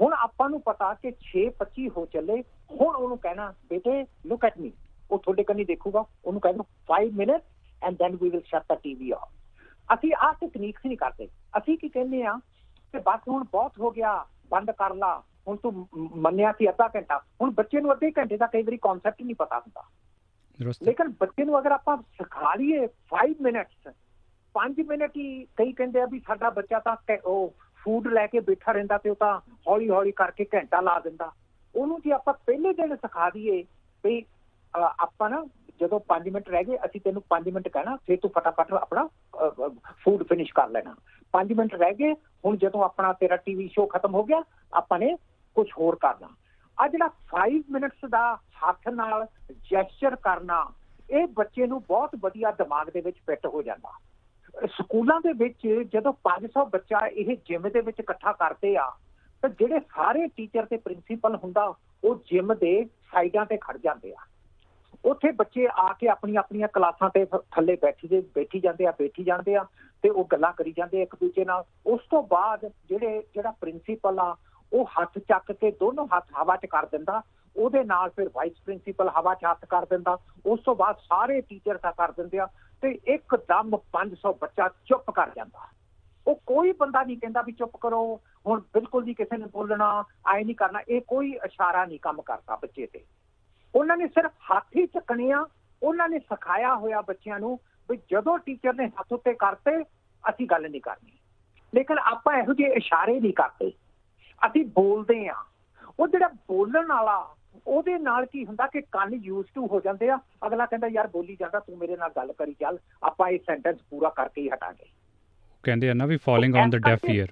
ਹੁਣ 0.00 0.12
ਆਪਾਂ 0.12 0.48
ਨੂੰ 0.50 0.60
ਪਤਾ 0.60 0.94
ਕਿ 0.94 1.12
6:25 1.22 1.88
ਹੋ 1.88 2.06
ਚੱਲੇ, 2.06 2.42
ਹੁਣ 2.80 2.96
ਉਹਨੂੰ 2.96 3.18
ਕਹਿਣਾ, 3.18 3.54
ਬੇਟੇ 3.68 4.06
ਲੁੱਕ 4.26 4.44
ਐਟ 4.44 4.58
ਮੀ 4.58 4.72
ਉਹ 5.10 5.18
ਤੁਹਾਡੇ 5.18 5.44
ਕੰਨੀ 5.44 5.64
ਦੇਖੂਗਾ, 5.64 6.04
ਉਹਨੂੰ 6.24 6.40
ਕਹਿਣਾ 6.40 6.64
5 6.86 7.12
minute 7.12 7.42
and 7.82 7.96
then 7.96 8.16
we 8.16 8.30
will 8.30 8.40
shut 8.40 8.62
the 8.68 8.74
TV 8.74 9.10
off 9.10 9.28
ਅਸੀਂ 9.94 10.12
ਆਹ 10.18 10.32
ਟੈਕਨੀਕਸ 10.32 10.86
ਨਹੀਂ 10.86 10.96
ਕਰਦੇ। 10.96 11.28
ਅਸੀਂ 11.58 11.78
ਕੀ 11.78 11.88
ਕਹਿੰਦੇ 11.88 12.22
ਆ 12.22 12.38
ਕਿ 12.92 12.98
ਬਸ 12.98 13.20
ਹੁਣ 13.28 13.44
ਬਹੁਤ 13.52 13.78
ਹੋ 13.80 13.90
ਗਿਆ, 13.90 14.26
ਬੰਦ 14.50 14.70
ਕਰ 14.70 14.94
ਲਾ। 14.94 15.22
ਹੁਣ 15.48 15.56
ਤੂੰ 15.56 15.88
ਮੰਨਿਆ 16.16 16.52
ਸੀ 16.52 16.68
ਅੱਧਾ 16.68 16.88
ਘੰਟਾ 16.96 17.18
ਹੁਣ 17.40 17.50
ਬੱਚੇ 17.50 17.80
ਨੂੰ 17.80 17.92
ਅੱਧੇ 17.92 18.10
ਘੰਟੇ 18.18 18.36
ਦਾ 18.36 18.46
ਕਈ 18.46 18.62
ਵਾਰੀ 18.62 18.76
ਕਨਸੈਪਟ 18.82 19.20
ਹੀ 19.20 19.24
ਨਹੀਂ 19.24 19.36
ਪਤਾ 19.36 19.58
ਹੁੰਦਾ। 19.58 19.82
ਦਰੁਸਤ 20.58 20.82
ਲੇਕਿਨ 20.82 21.08
ਬੱਚੇ 21.20 21.44
ਨੂੰ 21.44 21.58
ਅਗਰ 21.58 21.72
ਆਪਾਂ 21.72 21.96
ਸਿਖਾ 22.18 22.54
ਲਈਏ 22.54 22.86
5 23.12 23.34
ਮਿੰਟਸ 23.40 23.92
5 24.54 24.82
ਮਿੰਟ 24.88 25.16
ਹੀ 25.16 25.26
ਕਈ 25.56 25.72
ਕਹਿੰਦੇ 25.72 26.00
ਆ 26.00 26.06
ਵੀ 26.06 26.20
ਸਾਡਾ 26.26 26.50
ਬੱਚਾ 26.50 26.78
ਤਾਂ 26.86 26.96
ਉਹ 27.24 27.54
ਫੂਡ 27.84 28.06
ਲੈ 28.08 28.26
ਕੇ 28.26 28.40
ਬੈਠਾ 28.48 28.72
ਰਹਿੰਦਾ 28.72 28.98
ਤੇ 28.98 29.10
ਉਹ 29.10 29.16
ਤਾਂ 29.16 29.38
ਹੌਲੀ 29.68 29.88
ਹੌਲੀ 29.90 30.12
ਕਰਕੇ 30.12 30.46
ਘੰਟਾ 30.54 30.80
ਲਾ 30.80 30.98
ਦਿੰਦਾ। 31.00 31.30
ਉਹਨੂੰ 31.74 32.00
ਜੇ 32.04 32.12
ਆਪਾਂ 32.12 32.34
ਪਹਿਲੇ 32.46 32.72
ਦਿਨ 32.72 32.94
ਸਿਖਾ 32.96 33.28
ਦਈਏ 33.30 33.62
ਵੀ 34.04 34.24
ਆਪਾਂ 34.74 35.30
ਨਾ 35.30 35.44
ਜਦੋਂ 35.80 36.00
5 36.08 36.30
ਮਿੰਟ 36.32 36.48
ਰਹਿ 36.48 36.64
ਗਏ 36.64 36.78
ਅਸੀਂ 36.86 37.00
ਤੈਨੂੰ 37.00 37.22
5 37.32 37.50
ਮਿੰਟ 37.52 37.68
ਕਹਿਣਾ 37.68 37.96
ਫਿਰ 38.06 38.18
ਤੂੰ 38.22 38.30
ਫਟਾਫਟ 38.36 38.72
ਆਪਣਾ 38.74 39.06
ਫੂਡ 40.04 40.22
ਫਿਨਿਸ਼ 40.28 40.52
ਕਰ 40.54 40.68
ਲੈਣਾ। 40.68 40.94
5 41.34 41.54
ਮਿੰਟ 41.56 41.74
ਰਹਿ 41.74 41.94
ਗਏ 41.94 42.12
ਹੁਣ 42.44 42.56
ਜਦੋਂ 42.56 42.82
ਆਪਣਾ 42.84 43.12
ਤੇਰਾ 43.20 43.36
ਟੀਵੀ 43.46 43.68
ਸ਼ੋਅ 43.72 43.86
ਖਤਮ 43.88 44.14
ਹੋ 44.14 44.22
ਗਿਆ 44.24 44.42
ਆਪਾਂ 44.80 44.98
ਨੇ 44.98 45.14
ਕੁਝ 45.58 45.70
ਹੋਰ 45.78 45.94
ਕਰਨਾ। 45.94 46.28
ਆ 46.80 46.88
ਜਿਹੜਾ 46.88 47.08
5 47.08 47.62
ਮਿੰਟਸ 47.70 48.08
ਦਾ 48.10 48.36
ਹੱਥ 48.36 48.88
ਨਾਲ 48.88 49.26
ਜੈਸਚਰ 49.70 50.16
ਕਰਨਾ, 50.16 50.66
ਇਹ 51.10 51.26
ਬੱਚੇ 51.26 51.66
ਨੂੰ 51.66 51.82
ਬਹੁਤ 51.82 52.10
ਵਧੀਆ 52.20 52.50
ਦਿਮਾਗ 52.50 52.90
ਦੇ 52.90 53.00
ਵਿੱਚ 53.00 53.16
ਫਿੱਟ 53.16 53.46
ਹੋ 53.46 53.62
ਜਾਂਦਾ। 53.62 53.98
ਸਕੂਲਾਂ 54.66 55.20
ਦੇ 55.20 55.32
ਵਿੱਚ 55.32 55.90
ਜਦੋਂ 55.92 56.12
500 56.12 56.64
ਬੱਚਾ 56.64 57.06
ਇਹ 57.06 57.36
ਜਿਮ 57.36 57.68
ਦੇ 57.68 57.80
ਵਿੱਚ 57.80 58.00
ਇਕੱਠਾ 58.00 58.32
ਕਰਦੇ 58.32 58.76
ਆ, 58.76 58.90
ਤਾਂ 59.42 59.50
ਜਿਹੜੇ 59.50 59.80
ਸਾਰੇ 59.80 60.26
ਟੀਚਰ 60.26 60.66
ਤੇ 60.66 60.76
ਪ੍ਰਿੰਸੀਪਲ 60.76 61.36
ਹੁੰਦਾ, 61.36 61.74
ਉਹ 62.04 62.14
ਜਿਮ 62.14 62.54
ਦੇ 62.54 62.84
ਸਾਈਡਾਂ 62.84 63.46
ਤੇ 63.46 63.58
ਖੜ 63.60 63.76
ਜਾਂਦੇ 63.76 64.12
ਆ। 64.12 64.20
ਉੱਥੇ 65.04 65.32
ਬੱਚੇ 65.32 65.68
ਆ 65.72 65.92
ਕੇ 65.92 66.08
ਆਪਣੀਆਂ 66.08 66.38
ਆਪਣੀਆਂ 66.38 66.68
ਕਲਾਸਾਂ 66.68 67.10
ਤੇ 67.10 67.24
ਥ- 67.24 67.44
ਥੱਲੇ 67.50 67.76
ਬੈਠੀ 67.82 68.08
ਦੇ, 68.08 68.20
ਬੈਠੀ 68.20 68.60
ਜਾਂਦੇ 68.60 68.86
ਆ, 68.86 68.90
ਬੈਠੀ 68.90 69.24
ਜਾਂਦੇ 69.24 69.56
ਆ 69.56 69.64
ਤੇ 70.02 70.08
ਉਹ 70.08 70.24
ਗੱਲਾਂ 70.24 70.52
ਕਰੀ 70.52 70.72
ਜਾਂਦੇ 70.72 71.00
ਆ 71.00 71.02
ਇੱਕ 71.02 71.14
ਦੂਜੇ 71.14 71.44
ਨਾਲ। 71.44 71.64
ਉਸ 71.86 72.00
ਤੋਂ 72.10 72.22
ਬਾਅਦ 72.22 72.70
ਜਿਹੜੇ, 72.88 73.22
ਜਿਹੜਾ 73.34 73.50
ਪ੍ਰਿੰਸੀਪਲ 73.50 74.18
ਆ 74.18 74.36
ਉਹ 74.72 74.84
ਹੱਥ 74.84 75.18
ਚੱਕ 75.18 75.52
ਕੇ 75.52 75.70
ਦੋਨੋਂ 75.70 76.06
ਹੱਥ 76.16 76.24
ਹਵਾ 76.42 76.56
'ਚ 76.56 76.66
ਕਰ 76.66 76.86
ਦਿੰਦਾ, 76.86 77.22
ਉਹਦੇ 77.56 77.84
ਨਾਲ 77.84 78.10
ਫਿਰ 78.10 78.30
ਵਾਈਸ 78.34 78.52
ਪ੍ਰਿੰਸੀਪਲ 78.64 79.08
ਹਵਾ 79.08 79.34
'ਚ 79.34 79.44
ਹੱਥ 79.44 79.64
ਕਰ 79.64 79.86
ਦਿੰਦਾ, 79.86 80.18
ਉਸ 80.46 80.60
ਤੋਂ 80.60 80.74
ਬਾਅਦ 80.76 80.96
ਸਾਰੇ 80.98 81.40
ਟੀਚਰ 81.40 81.78
ਦਾ 81.78 81.90
ਕਰ 81.90 82.12
ਦਿੰਦੇ 82.12 82.38
ਆ 82.38 82.48
ਤੇ 82.82 82.98
ਇੱਕਦਮ 83.04 83.76
500 83.92 84.32
ਬੱਚਾ 84.32 84.68
ਚੁੱਪ 84.86 85.10
ਕਰ 85.10 85.30
ਜਾਂਦਾ। 85.36 85.68
ਉਹ 86.26 86.40
ਕੋਈ 86.46 86.72
ਬੰਦਾ 86.72 87.02
ਨਹੀਂ 87.02 87.18
ਕਹਿੰਦਾ 87.18 87.42
ਵੀ 87.42 87.52
ਚੁੱਪ 87.52 87.76
ਕਰੋ, 87.76 88.20
ਹੁਣ 88.46 88.60
ਬਿਲਕੁਲ 88.74 89.04
ਨਹੀਂ 89.04 89.14
ਕਿਸੇ 89.14 89.36
ਨੇ 89.36 89.46
ਬੋਲਣਾ, 89.46 90.04
ਆਏ 90.26 90.44
ਨਹੀਂ 90.44 90.56
ਕਰਨਾ, 90.56 90.80
ਇਹ 90.88 91.00
ਕੋਈ 91.00 91.32
ਇਸ਼ਾਰਾ 91.32 91.84
ਨਹੀਂ 91.84 91.98
ਕੰਮ 92.00 92.22
ਕਰਦਾ 92.22 92.56
ਬੱਚੇ 92.56 92.86
ਤੇ। 92.86 93.04
ਉਹਨਾਂ 93.74 93.96
ਨੇ 93.96 94.08
ਸਿਰਫ 94.08 94.32
ਹੱਥ 94.52 94.66
ਹੀ 94.76 94.86
ਚੱਕਣੇ 94.86 95.32
ਆ, 95.32 95.46
ਉਹਨਾਂ 95.82 96.08
ਨੇ 96.08 96.18
ਸਿਖਾਇਆ 96.18 96.74
ਹੋਇਆ 96.74 97.00
ਬੱਚਿਆਂ 97.00 97.40
ਨੂੰ 97.40 97.60
ਵੀ 97.90 97.98
ਜਦੋਂ 98.10 98.38
ਟੀਚਰ 98.38 98.74
ਨੇ 98.74 98.86
ਹੱਥ 98.86 99.12
ਉੱਤੇ 99.12 99.34
ਕਰਤੇ, 99.34 99.82
ਅਸੀਂ 100.30 100.46
ਗੱਲ 100.46 100.70
ਨਹੀਂ 100.70 100.80
ਕਰਨੀ। 100.80 101.12
ਲੇਕਿਨ 101.74 101.98
ਆਪਾਂ 101.98 102.38
ਇਹੋ 102.38 102.54
ਜਿਹੇ 102.54 102.72
ਇਸ਼ਾਰੇ 102.72 103.20
ਨਹੀਂ 103.20 103.32
ਕਰਦੇ। 103.32 103.72
ਅਸੀਂ 104.46 104.64
ਬੋਲਦੇ 104.64 105.28
ਆ 105.28 105.34
ਉਹ 106.00 106.08
ਜਿਹੜਾ 106.08 106.28
ਬੋਲਣ 106.28 106.86
ਵਾਲਾ 106.86 107.34
ਉਹਦੇ 107.66 107.98
ਨਾਲ 107.98 108.26
ਕੀ 108.26 108.44
ਹੁੰਦਾ 108.46 108.66
ਕਿ 108.66 108.80
ਕੰਨ 108.80 109.14
ਯੂਜ਼ 109.14 109.46
ਟੂ 109.54 109.66
ਹੋ 109.66 109.80
ਜਾਂਦੇ 109.80 110.08
ਆ। 110.10 110.18
ਅਗਲਾ 110.46 110.66
ਕਹਿੰਦਾ 110.66 110.86
ਯਾਰ 110.86 111.06
ਬੋਲੀ 111.06 111.36
ਜਾਂਦਾ 111.40 111.58
ਤੂੰ 111.58 111.78
ਮੇਰੇ 111.78 111.96
ਨਾਲ 111.96 112.10
ਗੱਲ 112.16 112.32
ਕਰੀ 112.32 112.52
ਚੱਲ। 112.52 112.78
ਆਪਾਂ 113.02 113.28
ਇਹ 113.28 113.38
ਸੈਂਟੈਂਸ 113.38 113.78
ਪੂਰਾ 113.90 114.08
ਕਰਕੇ 114.08 114.40
ਹੀ 114.40 114.48
ਹਟਾਂਗੇ। 114.48 114.86
ਕਹਿੰਦੇ 115.64 115.90
ਆ 115.90 115.94
ਨਾ 115.94 116.06
ਵੀ 116.06 116.16
falling 116.16 116.54
on 116.54 116.70
the 116.70 116.76
deaf 116.76 117.04
ear 117.10 117.28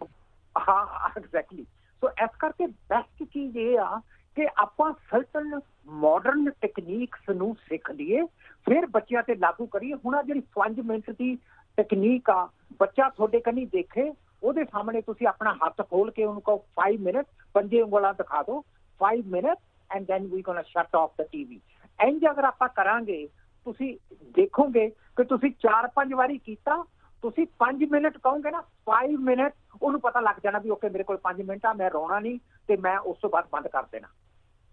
ਹਾਂ 0.68 0.86
ਐਗਜ਼ੈਕਟਲੀ 1.16 1.64
ਸੋ 2.02 2.08
ਇਸ 2.08 2.36
ਕਰਕੇ 2.38 2.66
ਬੈਸਟ 2.66 3.22
ਚੀਜ਼ 3.24 3.56
ਇਹ 3.56 3.78
ਆ 3.78 4.00
ਕਿ 4.36 4.46
ਆਪਾਂ 4.58 4.92
ਸਰਟਨ 5.10 5.60
ਮਾਡਰਨ 5.86 6.50
ਟੈਕਨੀਕਸ 6.50 7.30
ਨੂੰ 7.30 7.54
ਸਿੱਖ 7.68 7.90
ਲਈਏ 7.90 8.22
ਫਿਰ 8.66 8.86
ਬੱਚਿਆਂ 8.86 9.22
ਤੇ 9.22 9.34
ਲਾਗੂ 9.34 9.66
ਕਰੀਏ। 9.66 9.94
ਹੁਣ 9.94 10.14
ਆ 10.14 10.22
ਜਿਹੜੀ 10.22 10.42
5 10.60 10.82
ਮਿੰਟ 10.84 11.10
ਦੀ 11.10 11.34
ਟੈਕਨੀਕ 11.76 12.30
ਆ 12.30 12.48
ਬੱਚਾ 12.80 13.08
ਤੁਹਾਡੇ 13.08 13.40
ਕੰਨੀ 13.40 13.64
ਦੇਖੇ 13.64 14.10
ਉਹਦੇ 14.42 14.64
ਸਾਹਮਣੇ 14.64 15.00
ਤੁਸੀਂ 15.00 15.26
ਆਪਣਾ 15.26 15.52
ਹੱਥ 15.64 15.80
ਖੋਲ 15.90 16.10
ਕੇ 16.10 16.24
ਉਹਨੂੰ 16.24 16.42
ਕਹੋ 16.42 16.64
5 16.80 16.98
ਮਿੰਟ 17.00 17.26
ਪੰਜੇ 17.54 17.80
ਉਂਗਲਾਂ 17.82 18.12
ਦਿਖਾ 18.14 18.42
ਦਿਓ 18.42 18.62
5 19.00 19.22
minute 19.26 19.58
and 19.90 20.06
then 20.06 20.26
we 20.26 20.42
gonna 20.42 20.62
shut 20.62 20.96
off 20.96 21.10
the 21.20 21.26
TV 21.32 21.60
ਇੰਜ 21.98 22.26
ਅਗਰ 22.30 22.44
ਆਪਾਂ 22.44 22.68
ਕਰਾਂਗੇ, 22.68 23.26
ਤੁਸੀਂ 23.66 23.96
ਦੇਖੋਗੇ 24.34 24.88
ਕਿ 25.16 25.24
ਤੁਸੀਂ 25.24 25.50
4-5 25.66 26.14
ਵਾਰੀ 26.16 26.38
ਕੀਤਾ, 26.38 26.82
ਤੁਸੀਂ 27.22 27.46
5 27.58 27.86
ਮਿੰਟ 27.90 28.18
ਕਹੋਗੇ 28.18 28.50
ਨਾ 28.50 28.62
5 28.86 29.16
ਮਿੰਟ 29.28 29.54
ਉਹਨੂੰ 29.82 30.00
ਪਤਾ 30.00 30.20
ਲੱਗ 30.20 30.40
ਜਾਣਾ 30.44 30.58
ਵੀ 30.58 30.70
ਓਕੇ 30.70 30.88
ਮੇਰੇ 30.88 31.04
ਕੋਲ 31.04 31.18
5 31.22 31.42
ਮਿੰਟ 31.44 31.66
ਆ 31.66 31.72
ਮੈਂ 31.72 31.90
ਰੋਣਾ 31.90 32.18
ਨਹੀਂ 32.18 32.38
ਤੇ 32.68 32.76
ਮੈਂ 32.76 32.98
ਉਸ 33.12 33.18
ਤੋਂ 33.22 33.30
ਬਾਅਦ 33.30 33.48
ਬੰਦ 33.52 33.68
ਕਰ 33.68 33.86
ਦੇਣਾ। 33.92 34.08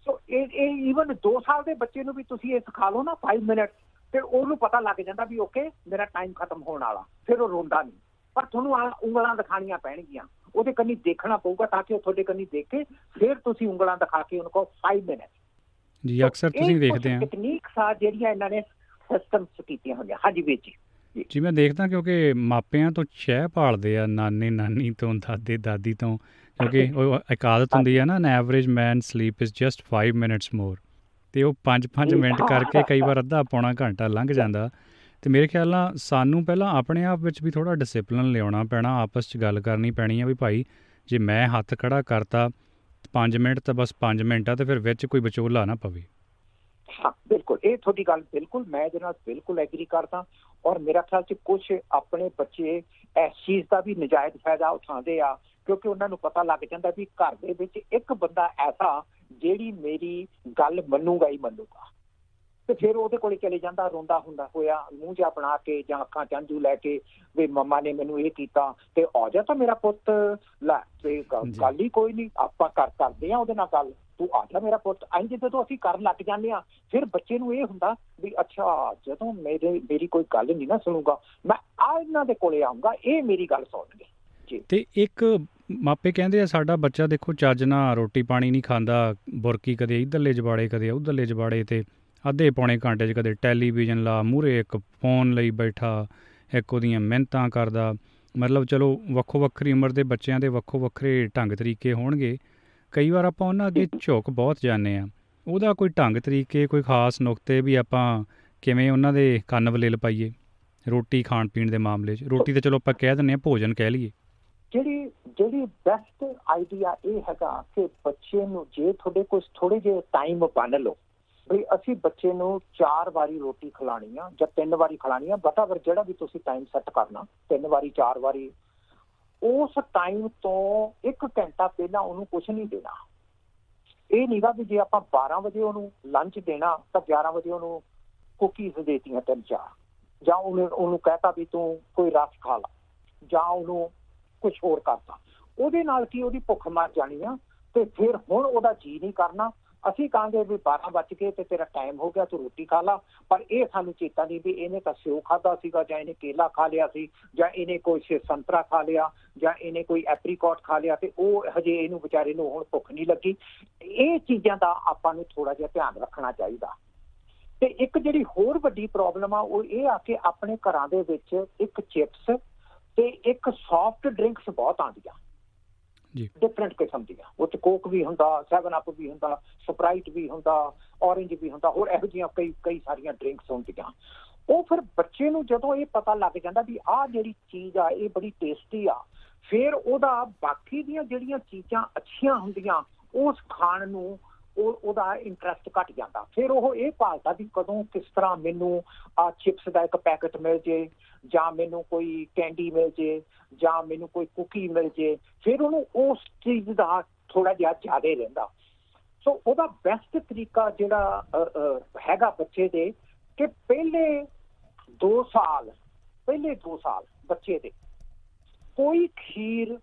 ਸੋ 0.06 0.18
ਇਹ 0.28 0.46
ਇਹ 0.54 0.86
ਈਵਨ 0.88 1.14
2 1.26 1.34
ਸਾਲ 1.40 1.62
ਦੇ 1.62 1.74
ਬੱਚੇ 1.74 2.02
ਨੂੰ 2.04 2.14
ਵੀ 2.14 2.22
ਤੁਸੀਂ 2.28 2.54
ਇਹ 2.54 2.60
ਸਿਖਾ 2.60 2.90
ਲਓ 2.90 3.02
ਨਾ 3.02 3.16
5 3.22 3.44
ਮਿੰਟ 3.44 3.70
ਤੇ 4.14 4.20
ਉਹਨੂੰ 4.20 4.56
ਪਤਾ 4.58 4.80
ਲੱਗ 4.80 5.00
ਜਾਂਦਾ 5.00 5.24
ਵੀ 5.24 5.38
ਓਕੇ 5.38 5.68
ਮੇਰਾ 5.88 6.04
ਟਾਈਮ 6.04 6.32
ਖਤਮ 6.32 6.62
ਹੋਣ 6.62 6.80
ਵਾਲਾ, 6.80 7.04
ਫਿਰ 7.26 7.40
ਉਹ 7.40 7.48
ਰੋਂਦਾ 7.48 7.82
ਨਹੀਂ। 7.82 7.98
ਪਰ 8.34 8.44
ਤੁਹਾਨੂੰ 8.44 8.76
ਆਹ 8.76 8.90
ਉਂਗਲਾਂ 9.02 9.36
ਦਿਖਾਣੀਆਂ 9.36 9.78
ਪੈਣਗੀਆਂ। 9.78 10.24
ਉਹਦੇ 10.54 10.72
ਕੰਨੀ 10.72 10.94
ਦੇਖਣਾ 10.94 11.36
ਪਊਗਾ 11.36 11.66
ਤਾਂ 11.66 11.82
ਕਿ 11.82 11.94
ਉਹ 11.94 12.00
ਤੁਹਾਡੇ 12.00 12.24
ਕੰਨੀ 12.24 12.44
ਦੇਖ। 12.44 12.66
ਕੇ 12.70 12.84
ਫਿਰ 12.84 13.34
ਤੁਸੀਂ 13.34 13.68
ਉਂਗਲਾਂ 13.68 13.96
ਦਿਖਾ 13.96 14.22
ਕੇ 14.22 14.38
ਉਹਨਾਂ 14.38 14.50
ਕੋਲ 14.50 14.66
5 14.82 15.04
ਮਿੰਟ 15.06 15.20
ਜੀ 16.06 16.26
ਅਕਸਰ 16.26 16.50
ਤੁਸੀਂ 16.50 16.80
ਦੇਖਦੇ 16.80 17.12
ਆ। 17.12 17.18
ਟੈਕਨੀਕਸ 17.18 17.78
ਆ 17.78 17.94
ਜਿਹੜੀਆਂ 17.94 18.30
ਇਹਨਾਂ 18.30 18.50
ਨੇ 18.50 18.60
ਸਿਸਟਮਸ 19.10 19.64
ਕੀਤੀਆਂ 19.66 19.96
ਹੋਈਆਂ। 19.96 20.16
ਹਾਂਜੀ 20.26 20.42
ਵੀਰ 20.42 20.58
ਜੀ। 20.64 20.72
ਜੀ 21.30 21.40
ਮੈਂ 21.40 21.52
ਦੇਖਦਾ 21.52 21.88
ਕਿਉਂਕਿ 21.88 22.32
ਮਾਪਿਆਂ 22.32 22.92
ਤੋਂ 22.92 23.04
ਸ਼ਹਿ 23.10 23.48
ਭਾਲਦੇ 23.48 23.98
ਆ 23.98 24.06
ਨਾਨੇ 24.06 24.50
ਨਾਨੀ 24.50 24.90
ਤੋਂ 24.90 25.14
ਦਾਦੇ 25.14 25.56
ਦਾਦੀ 25.56 25.94
ਤੋਂ। 25.94 26.18
ਕਿਉਂਕਿ 26.18 26.92
ਉਹ 26.96 27.18
ਇੱਕ 27.32 27.46
ਆਦਤ 27.46 27.74
ਹੁੰਦੀ 27.74 27.98
ਹੈ 27.98 28.04
ਨਾ 28.04 28.16
an 28.16 28.26
average 28.26 28.68
man 28.68 29.00
sleep 29.00 29.42
is 29.42 29.52
just 29.56 29.82
5 29.90 30.12
minutes 30.14 30.50
more 30.54 30.76
ਤੇ 31.32 31.42
ਉਹ 31.42 31.54
5-5 31.64 32.14
ਮਿੰਟ 32.14 32.42
ਕਰਕੇ 32.48 32.82
ਕਈ 32.88 33.00
ਵਾਰ 33.00 33.20
ਅੱਧਾ 33.20 33.42
ਪੌਣਾ 33.42 33.72
ਘੰਟਾ 33.80 34.06
ਲੰਘ 34.06 34.32
ਜਾਂਦਾ। 34.32 34.70
ਤੇ 35.24 35.30
ਮੇਰੇ 35.30 35.46
ਖਿਆਲ 35.46 35.68
ਨਾਲ 35.68 35.94
ਸਾਨੂੰ 35.96 36.44
ਪਹਿਲਾਂ 36.44 36.68
ਆਪਣੇ 36.76 37.04
ਆਪ 37.04 37.18
ਵਿੱਚ 37.18 37.42
ਵੀ 37.42 37.50
ਥੋੜਾ 37.50 37.74
ਡਿਸਪਲਿਨ 37.74 38.30
ਲਿਆਉਣਾ 38.32 38.62
ਪੈਣਾ, 38.64 38.90
ਆਪਸ 39.02 39.28
'ਚ 39.28 39.36
ਗੱਲ 39.36 39.60
ਕਰਨੀ 39.60 39.90
ਪੈਣੀ 39.90 40.20
ਆ 40.20 40.26
ਵੀ 40.26 40.34
ਭਾਈ 40.34 40.64
ਜੇ 41.08 41.18
ਮੈਂ 41.18 41.46
ਹੱਥ 41.48 41.74
ਖੜਾ 41.78 42.00
ਕਰਤਾ 42.02 42.48
5 43.14 43.38
ਮਿੰਟ 43.40 43.60
ਤਾਂ 43.60 43.74
ਬਸ 43.74 43.94
5 44.00 44.22
ਮਿੰਟ 44.24 44.48
ਆ 44.48 44.54
ਤੇ 44.54 44.64
ਫਿਰ 44.64 44.78
ਵਿੱਚ 44.78 45.06
ਕੋਈ 45.06 45.20
ਵਿਚੋਲਾ 45.20 45.64
ਨਾ 45.64 45.74
ਪਵੇ। 45.74 46.02
ਹਾਂ, 46.88 47.12
ਬਿਲਕੁਲ, 47.28 47.58
ਇਹ 47.64 47.78
ਤੁਹਾਡੀ 47.78 48.04
ਗੱਲ 48.08 48.22
ਬਿਲਕੁਲ, 48.32 48.64
ਮੈਂ 48.68 48.84
ਇਹਦੇ 48.84 48.98
ਨਾਲ 48.98 49.14
ਬਿਲਕੁਲ 49.26 49.58
ਐਗਰੀ 49.58 49.84
ਕਰਦਾ 49.84 50.24
ਔਰ 50.64 50.78
ਮੇਰਾ 50.78 51.02
ਖਿਆਲ 51.02 51.22
ਚ 51.22 51.34
ਕੁਝ 51.44 51.60
ਆਪਣੇ 51.92 52.30
ਬੱਚੇ 52.38 52.76
ਇਸ 53.16 53.32
ਚੀਜ਼ 53.46 53.66
ਦਾ 53.70 53.80
ਵੀ 53.80 53.94
ਨਜਾਇਜ਼ 53.94 54.36
ਫਾਇਦਾ 54.44 54.68
ਉਠਾਉਂਦੇ 54.68 55.18
ਆ, 55.20 55.34
ਕਿਉਂਕਿ 55.66 55.88
ਉਹਨਾਂ 55.88 56.08
ਨੂੰ 56.08 56.18
ਪਤਾ 56.18 56.42
ਲੱਗ 56.42 56.68
ਜਾਂਦਾ 56.70 56.92
ਵੀ 56.98 57.06
ਘਰ 57.22 57.34
ਦੇ 57.34 57.54
ਵਿੱਚ 57.60 57.78
ਇੱਕ 57.92 58.12
ਬੰਦਾ 58.12 58.46
ਐਸਾ 58.68 59.02
ਜਿਹੜੀ 59.42 59.72
ਮੇਰੀ 59.72 60.26
ਗੱਲ 60.58 60.82
ਮੰਨੂਗਾ 60.88 61.28
ਹੀ 61.28 61.38
ਮੰਨੂਗਾ। 61.38 61.90
ਤੇ 62.68 62.74
ਫਿਰ 62.74 62.96
ਉਹਦੇ 62.96 63.16
ਕੋਲੇ 63.16 63.36
ਚਲੇ 63.36 63.58
ਜਾਂਦਾ 63.58 63.88
ਰੋਂਦਾ 63.88 64.18
ਹੁੰਦਾ 64.18 64.50
ਹੋਇਆ 64.56 64.84
ਮੂੰਹ 64.98 65.14
ਜਿਹਾ 65.14 65.30
ਬਣਾ 65.30 65.56
ਕੇ 65.56 65.84
ਜਾਂ 65.88 66.00
ਅੱਖਾਂ 66.00 66.26
ਚਾਂਜੂ 66.26 66.60
ਲੈ 66.60 66.76
ਕੇ 66.76 67.00
ਵੀ 67.36 67.46
ਮੰਮਾ 67.46 67.80
ਨੇ 67.80 67.92
ਮੈਨੂੰ 67.92 68.20
ਇਹ 68.20 68.30
ਕੀਤਾ 68.30 68.74
ਤੇ 68.94 69.06
ਆ 69.16 69.30
ਜਾ 69.34 69.42
ਤਾਂ 69.42 69.56
ਮੇਰਾ 69.56 69.74
ਪੁੱਤ 69.74 70.10
ਲੈ 70.62 70.78
ਤੇ 71.02 71.24
ਗੱਲ 71.60 71.80
ਹੀ 71.80 71.88
ਕੋਈ 71.88 72.12
ਨਹੀਂ 72.12 72.30
ਆਪਾਂ 72.36 72.68
ਕਰ 72.68 72.86
ਕਰਦੇ 72.86 73.32
ਆ 73.32 73.38
ਉਹਦੇ 73.38 73.54
ਨਾਲ 73.54 73.66
ਗੱਲ 73.72 73.92
ਤੂੰ 74.18 74.28
ਆ 74.34 74.46
ਜਾ 74.52 74.60
ਮੇਰਾ 74.60 74.76
ਪੁੱਤ 74.76 74.98
ਇੰਜ 75.20 75.34
ਜਦੋਂ 75.34 75.62
ਅਸੀਂ 75.64 75.78
ਕਰਨ 75.78 76.02
ਲੱਗ 76.02 76.22
ਜਾਂਦੇ 76.26 76.50
ਆ 76.50 76.60
ਫਿਰ 76.90 77.04
ਬੱਚੇ 77.04 77.38
ਨੂੰ 77.38 77.54
ਇਹ 77.54 77.64
ਹੁੰਦਾ 77.64 77.94
ਵੀ 78.22 78.32
ਅੱਛਾ 78.40 78.94
ਜਦੋਂ 79.06 79.34
ਮੇਰੇ 79.34 79.70
ਮੇਰੀ 79.70 80.06
ਕੋਈ 80.06 80.24
ਗੱਲ 80.34 80.56
ਨਹੀਂ 80.56 80.68
ਨਾ 80.68 80.78
ਸੁਣੂਗਾ 80.78 81.20
ਮੈਂ 81.46 81.56
ਆ 81.84 82.00
ਇਹਨਾਂ 82.00 82.24
ਦੇ 82.24 82.34
ਕੋਲੇ 82.34 82.62
ਆਉਂਗਾ 82.62 82.92
ਇਹ 83.04 83.22
ਮੇਰੀ 83.22 83.46
ਗੱਲ 83.46 83.64
ਸੁਣਨਗੇ। 83.64 84.04
ਜੀ। 84.48 84.62
ਤੇ 84.68 84.84
ਇੱਕ 84.96 85.38
ਮਾਪੇ 85.82 86.12
ਕਹਿੰਦੇ 86.12 86.40
ਆ 86.40 86.46
ਸਾਡਾ 86.46 86.76
ਬੱਚਾ 86.76 87.06
ਦੇਖੋ 87.06 87.32
ਚੱਜ 87.32 87.64
ਨਾਲ 87.64 87.96
ਰੋਟੀ 87.96 88.22
ਪਾਣੀ 88.22 88.50
ਨਹੀਂ 88.50 88.62
ਖਾਂਦਾ 88.62 89.14
ਬੁਰਕੀ 89.34 89.74
ਕਦੇ 89.74 90.02
ਇਧਰਲੇ 90.02 90.32
ਜਵਾੜੇ 90.32 90.68
ਕਦੇ 90.68 90.90
ਉਧਰਲੇ 90.90 91.26
ਜਵਾੜੇ 91.26 91.64
ਤੇ 91.64 91.84
ਅੱਧੇ 92.28 92.50
ਪੌਣੇ 92.50 92.78
ਘੰਟੇ 92.84 93.06
'ਚ 93.06 93.12
ਕਦੇ 93.12 93.34
ਟੈਲੀਵਿਜ਼ਨ 93.34 94.02
ਲਾ 94.02 94.22
ਮੂਰੇ 94.22 94.58
ਇੱਕ 94.58 94.76
ਫੋਨ 94.76 95.32
ਲਈ 95.32 95.50
ਬੈਠਾ, 95.50 96.06
ਇੱਕ 96.54 96.74
ਉਹਦੀਆਂ 96.74 97.00
ਮਿਹਨਤਾਂ 97.00 97.48
ਕਰਦਾ। 97.48 97.94
ਮਤਲਬ 98.36 98.64
ਚਲੋ, 98.64 99.00
ਵੱਖੋ 99.10 99.40
ਵੱਖਰੀ 99.40 99.72
ਉਮਰ 99.72 99.92
ਦੇ 99.92 100.02
ਬੱਚਿਆਂ 100.02 100.40
ਦੇ 100.40 100.48
ਵੱਖੋ 100.48 100.78
ਵੱਖਰੇ 100.78 101.28
ਢੰਗ 101.36 101.52
ਤਰੀਕੇ 101.52 101.92
ਹੋਣਗੇ। 101.92 102.36
ਕਈ 102.92 103.10
ਵਾਰ 103.10 103.24
ਆਪਾਂ 103.24 103.48
ਉਹਨਾਂ 103.48 103.66
ਅੱਗੇ 103.66 103.86
ਝੁਕ 104.00 104.30
ਬਹੁਤ 104.30 104.58
ਜਾਂਦੇ 104.64 104.96
ਆ 104.96 105.06
ਉਹਦਾ 105.48 105.72
ਕੋਈ 105.72 105.88
ਢੰਗ 105.88 106.16
ਤਰੀਕੇ, 106.16 106.66
ਕੋਈ 106.66 106.82
ਖਾਸ 106.82 107.20
ਨੁਕਤੇ 107.20 107.60
ਵੀ 107.60 107.74
ਆਪਾਂ 107.74 108.24
ਕਿਵੇਂ 108.62 108.90
ਉਹਨਾਂ 108.90 109.12
ਦੇ 109.12 109.40
ਕੰਨ 109.48 109.70
ਵਲੇਲ 109.70 109.96
ਪਾਈਏ 109.96 110.32
ਰੋਟੀ 110.88 111.22
ਖਾਣ 111.22 111.48
ਪੀਣ 111.48 111.70
ਦੇ 111.70 111.78
ਮਾਮਲੇ 111.78 112.16
'ਚ। 112.16 112.24
ਰੋਟੀ 112.24 112.52
ਤੇ 112.52 112.60
ਚਲੋ 112.60 112.76
ਆਪਾਂ 112.76 112.94
ਕਹਿ 112.94 113.16
ਦਿੰਨੇ 113.16 113.32
ਆ 113.32 113.36
ਭੋਜਨ 113.36 113.74
ਕਹਿ 113.74 113.90
ਲਈਏ। 113.90 114.10
ਜਿਹੜੀ 114.72 115.04
ਜਿਹੜੀ 115.38 115.64
ਬੈਸਟ 115.64 116.24
ਆਈਡੀਆ 116.50 116.96
ਇਹ 117.04 117.20
ਹੈਗਾ 117.20 117.64
ਕਿ 117.76 117.88
ਬੱਚੇ 118.04 118.46
ਨੂੰ 118.46 118.66
ਜੇ 118.72 118.92
ਤੁਹਾਡੇ 118.92 119.24
ਕੋਲ 119.24 119.40
ਥੋੜੇ 119.54 119.80
ਜਿਹੇ 119.80 120.00
ਟਾਈਮ 120.00 120.46
ਬੰਨ 120.56 120.80
ਲਓ। 120.80 120.96
ਵੀ 121.52 121.64
ਅਸੀਂ 121.74 121.94
ਬੱਚੇ 121.96 122.32
ਨੂੰ 122.32 122.60
ਚਾਰ 122.74 123.10
ਵਾਰੀ 123.10 123.38
ਰੋਟੀ 123.38 123.70
ਖਿਲਾਣੀ 123.70 124.18
ਆ 124.18 124.30
ਜਾਂ 124.34 124.46
ਤਿੰਨ 124.56 124.74
ਵਾਰੀ 124.74 124.96
ਖਿਲਾਣੀ 124.96 125.30
ਆ 125.30 125.36
ਬਟਾਵਰ 125.36 125.78
ਜਿਹੜਾ 125.78 126.02
ਵੀ 126.02 126.12
ਤੁਸੀਂ 126.12 126.40
ਟਾਈਮ 126.44 126.64
ਸੈੱਟ 126.64 126.90
ਕਰਨਾ, 126.90 127.24
ਤਿੰਨ 127.48 127.66
ਵਾਰੀ, 127.66 127.90
ਚਾਰ 127.90 128.18
ਵਾਰੀ, 128.18 128.50
ਉਸ 129.42 129.74
ਟਾਈਮ 129.92 130.28
ਤੋਂ 130.42 130.90
1 131.08 131.26
ਘੰਟਾ 131.38 131.66
ਪਹਿਲਾਂ 131.68 132.00
ਉਹਨੂੰ 132.00 132.26
ਕੁਝ 132.26 132.44
ਨਹੀਂ 132.50 132.66
ਦੇਣਾ। 132.66 132.94
ਇਹ 134.10 134.28
ਨਹੀਂਗਾ 134.28 134.50
ਵੀ 134.50 134.64
ਜੇ 134.64 134.78
ਆਪਾਂ 134.78 135.00
12 135.00 135.40
ਵਜੇ 135.40 135.62
ਉਹਨੂੰ 135.62 135.90
ਲੰਚ 136.06 136.38
ਦੇਣਾ, 136.38 136.76
ਤਾਂ 136.92 137.00
11 137.00 137.32
ਵਜੇ 137.32 137.50
ਉਹਨੂੰ 137.50 137.82
ਕੁਕੀਜ਼ 138.38 138.78
ਦੇਤੀਆਂ 138.78 139.20
ਤਿੰਨ 139.20 139.40
ਚਾਰ। 139.40 139.68
ਜਾਂ 140.22 140.36
ਉਹਨੂੰ 140.36 140.68
ਉਹਨੂੰ 140.68 140.98
ਕਹਤਾ 140.98 141.30
ਵੀ 141.30 141.44
ਤੂੰ 141.44 141.80
ਕੋਈ 141.96 142.10
ਰਸ 142.10 142.40
ਖਾ 142.40 142.56
ਲਾ, 142.56 142.68
ਜਾਂ 143.30 143.42
ਉਹਨੂੰ 143.42 143.90
ਕੁਝ 144.42 144.52
ਹੋਰ 144.64 144.80
ਕਰਤਾ। 144.80 145.18
ਉਹਦੇ 145.58 145.82
ਨਾਲ 145.84 146.04
ਕੀ 146.04 146.22
ਉਹਦੀ 146.22 146.38
ਭੁੱਖ 146.38 146.68
ਮਰ 146.68 146.90
ਜਾਣੀ 146.96 147.22
ਆ, 147.22 147.36
ਤੇ 147.74 147.84
ਫਿਰ 147.84 148.16
ਹੁਣ 148.16 148.46
ਉਹਦਾ 148.46 148.72
ਜੀ 148.72 148.98
ਨਹੀਂ 148.98 149.12
ਕਰਨਾ 149.12 149.50
ਅਸੀਂ 149.88 150.08
ਕਹਾਂਗੇ 150.08 150.38
ਵੀ 150.38 150.54
12 150.54 150.90
ਵੱਜ 150.92 151.14
ਗਏ 151.20 151.30
ਤੇ 151.30 151.44
ਤੇਰਾ 151.44 151.64
ਟਾਈਮ 151.64 152.00
ਹੋ 152.00 152.10
ਗਿਆ, 152.10 152.24
ਤੂੰ 152.24 152.38
ਰੋਟੀ 152.40 152.64
ਖਾ 152.64 152.80
ਲਾ। 152.80 153.00
ਪਰ 153.28 153.44
ਇਹ 153.50 153.66
ਸਾਨੂੰ 153.72 153.92
ਚੇਤਾ 153.92 154.24
ਨਹੀਂ 154.24 154.40
ਵੀ 154.44 154.52
ਇਹਨੇ 154.52 154.80
ਤਾਂ 154.80 154.92
ਸਿਓ 154.92 155.20
ਖਾਦਾ 155.20 155.54
ਸੀਗਾ 155.54 155.84
ਜਾਂ 155.84 155.98
ਇਹਨੇ 155.98 156.12
ਕੇਲਾ 156.12 156.48
ਖਾ 156.48 156.66
ਲਿਆ 156.66 156.86
ਸੀ 156.86 157.08
ਜਾਂ 157.34 157.48
ਇਹਨੇ 157.48 157.78
ਕੋਈ 157.78 158.00
ਸੰਤਰਾ 158.28 158.62
ਖਾ 158.62 158.82
ਲਿਆ 158.82 159.10
ਜਾਂ 159.38 159.54
ਇਹਨੇ 159.62 159.82
ਕੋਈ 159.82 160.04
ਐਪਰੀਕੋਟ 160.08 160.62
ਖਾ 160.62 160.78
ਲਿਆ 160.78 160.96
ਤੇ 160.96 161.12
ਉਹ 161.18 161.44
ਹਜੇ 161.58 161.84
ਇਹਨੂੰ 161.84 162.00
ਵਿਚਾਰੇ 162.02 162.34
ਨੂੰ 162.34 162.50
ਹੁਣ 162.50 162.64
ਭੁੱਖ 162.70 162.92
ਨਹੀਂ 162.92 163.06
ਲੱਗੀ। 163.06 163.34
ਇਹ 163.82 164.18
ਚੀਜ਼ਾਂ 164.18 164.56
ਦਾ 164.56 164.80
ਆਪਾਂ 164.86 165.14
ਨੂੰ 165.14 165.24
ਥੋੜਾ 165.24 165.54
ਜਿਹਾ 165.54 165.68
ਧਿਆਨ 165.74 166.00
ਰੱਖਣਾ 166.00 166.32
ਚਾਹੀਦਾ। 166.32 166.74
ਤੇ 167.60 167.66
ਇੱਕ 167.66 167.98
ਜਿਹੜੀ 167.98 168.24
ਹੋਰ 168.24 168.58
ਵੱਡੀ 168.58 168.86
ਪ੍ਰੋਬਲਮ 168.86 169.34
ਆ, 169.34 169.40
ਉਹ 169.40 169.64
ਇਹ 169.64 169.88
ਆ 169.88 169.98
ਕਿ 169.98 170.18
ਆਪਣੇ 170.24 170.56
ਘਰਾਂ 170.56 170.88
ਦੇ 170.88 171.02
ਵਿੱਚ 171.02 171.46
ਇੱਕ 171.60 171.80
ਚਿਪਸ 171.80 172.40
ਤੇ 172.96 173.08
ਇੱਕ 173.08 173.50
ਸੌਫਟ 173.50 174.08
ਡਰਿੰਕਸ 174.08 174.50
ਬਹੁਤ 174.50 174.80
ਆਉਂਦੀਆਂ। 174.80 175.18
ਜੀ 175.18 175.23
ਡਿਫਰੈਂਟ 176.16 176.74
ਕਿਸਮ 176.74 177.04
ਦੀਆਂ। 177.04 177.32
ਉਹ 177.40 177.46
ਚ 177.46 177.56
ਕੋਕ 177.56 177.88
ਵੀ 177.88 178.04
ਹੁੰਦਾ 178.04 178.44
7 178.50 178.68
ਅਪ 178.78 178.90
ਵੀ 178.90 179.10
ਹੁੰਦਾ 179.10 179.40
ਸਪਰਾਈਟ 179.66 180.10
ਵੀ 180.10 180.28
ਹੁੰਦਾ 180.30 180.72
ਔਰੇਂਜ 181.02 181.34
ਵੀ 181.42 181.50
ਹੁੰਦਾ, 181.50 181.70
ਹੋਰ 181.70 181.88
ਇਹੋ 181.88 182.06
ਜਿਹੀਆਂ 182.06 182.28
ਕਈ 182.36 182.52
ਕਈ 182.62 182.78
ਸਾਰੀਆਂ 182.78 183.12
ਡਰਿੰਕਸ 183.12 183.50
ਹੁੰਦੀਆਂ। 183.50 183.92
ਉਹ 184.50 184.62
ਫਿਰ 184.62 184.80
ਬੱਚੇ 184.80 185.30
ਨੂੰ 185.30 185.46
ਜਦੋਂ 185.46 185.74
ਇਹ 185.74 185.86
ਪਤਾ 185.86 186.14
ਲੱਗ 186.14 186.38
ਜਾਂਦਾ 186.38 186.62
ਵੀ 186.62 186.78
ਆਹ 186.88 187.06
ਜਿਹੜੀ 187.08 187.32
ਚੀਜ਼ 187.32 187.76
ਆ, 187.76 187.88
ਇਹ 187.88 188.08
ਬੜੀ 188.08 188.30
ਟੇਸਟੀ 188.30 188.86
ਆ, 188.86 189.00
ਫਿਰ 189.50 189.74
ਉਹਦਾ 189.74 190.24
ਬਾਕੀ 190.24 190.82
ਦੀਆਂ 190.82 191.04
ਜਿਹੜੀਆਂ 191.04 191.38
ਚੀਜ਼ਾਂ 191.38 191.84
ਅੱਛੀਆਂ 191.96 192.34
ਹੁੰਦੀਆਂ, 192.34 192.82
ਉਸ 193.14 193.36
ਖਾਣ 193.50 193.88
ਨੂੰ 193.88 194.18
ਉਹ, 194.58 194.80
ਉਹਦਾ 194.84 195.14
ਇੰਟਰਸਟ 195.16 195.68
ਘਟ 195.80 195.92
ਜਾਂਦਾ। 195.92 196.22
ਫਿਰ 196.34 196.50
ਉਹ 196.50 196.74
ਇਹ 196.74 196.92
ਭਾਲਦਾ 196.98 197.32
ਵੀ 197.32 197.48
ਕਦੋਂ, 197.54 197.82
ਕਿਸ 197.84 198.04
ਤਰ੍ਹਾਂ 198.16 198.36
ਮੈਨੂੰ 198.36 198.82
ਆ 199.18 199.30
ਚਿਪਸ 199.30 199.68
ਦਾ 199.72 199.82
ਇੱਕ 199.82 199.96
ਪੈਕੇਟ 199.96 200.36
ਮਿਲ 200.36 200.58
ਜੇ, 200.58 200.88
ਜਾਂ 201.24 201.50
ਮੈਨੂੰ 201.52 201.84
ਕੋਈ 201.90 202.26
ਕੈਂਡੀ 202.36 202.70
ਮਿਲ 202.70 202.90
ਜੇ, 202.90 203.22
ਜਾਂ 203.52 203.82
ਮੈਨੂੰ 203.82 204.08
ਕੋਈ 204.08 204.26
ਕੁਕੀ 204.26 204.66
ਮਿਲ 204.68 204.88
ਜੇ, 204.96 205.16
ਫਿਰ 205.42 205.62
ਉਹਨੂੰ 205.62 205.86
ਉਸ 205.96 206.18
ਚੀਜ਼ 206.44 206.70
ਦਾ 206.70 207.02
ਥੋੜਾ 207.28 207.54
ਜਿਹਾ 207.54 207.72
ਜ਼ਿਆਦਾ 207.72 208.14
ਰਹਿੰਦਾ। 208.14 208.48
ਸੋ 209.24 209.40
ਉਹਦਾ 209.46 209.66
ਬੈਸਟ 209.84 210.18
ਤਰੀਕਾ 210.18 210.70
ਜਿਹੜਾ 210.70 211.22
ਹੈਗਾ 212.08 212.30
ਬੱਚੇ 212.30 212.68
ਦੇ 212.68 212.90
ਕਿ 213.38 213.46
ਪਹਿਲੇ 213.46 214.22
2 215.00 215.22
ਸਾਲ, 215.22 215.70
ਪਹਿਲੇ 216.26 216.54
2 216.54 216.76
ਸਾਲ 216.76 217.04
ਬੱਚੇ 217.26 217.58
ਦੇ 217.58 217.70
ਕੋਈ 218.76 219.06
ਖੀਰ, 219.16 219.78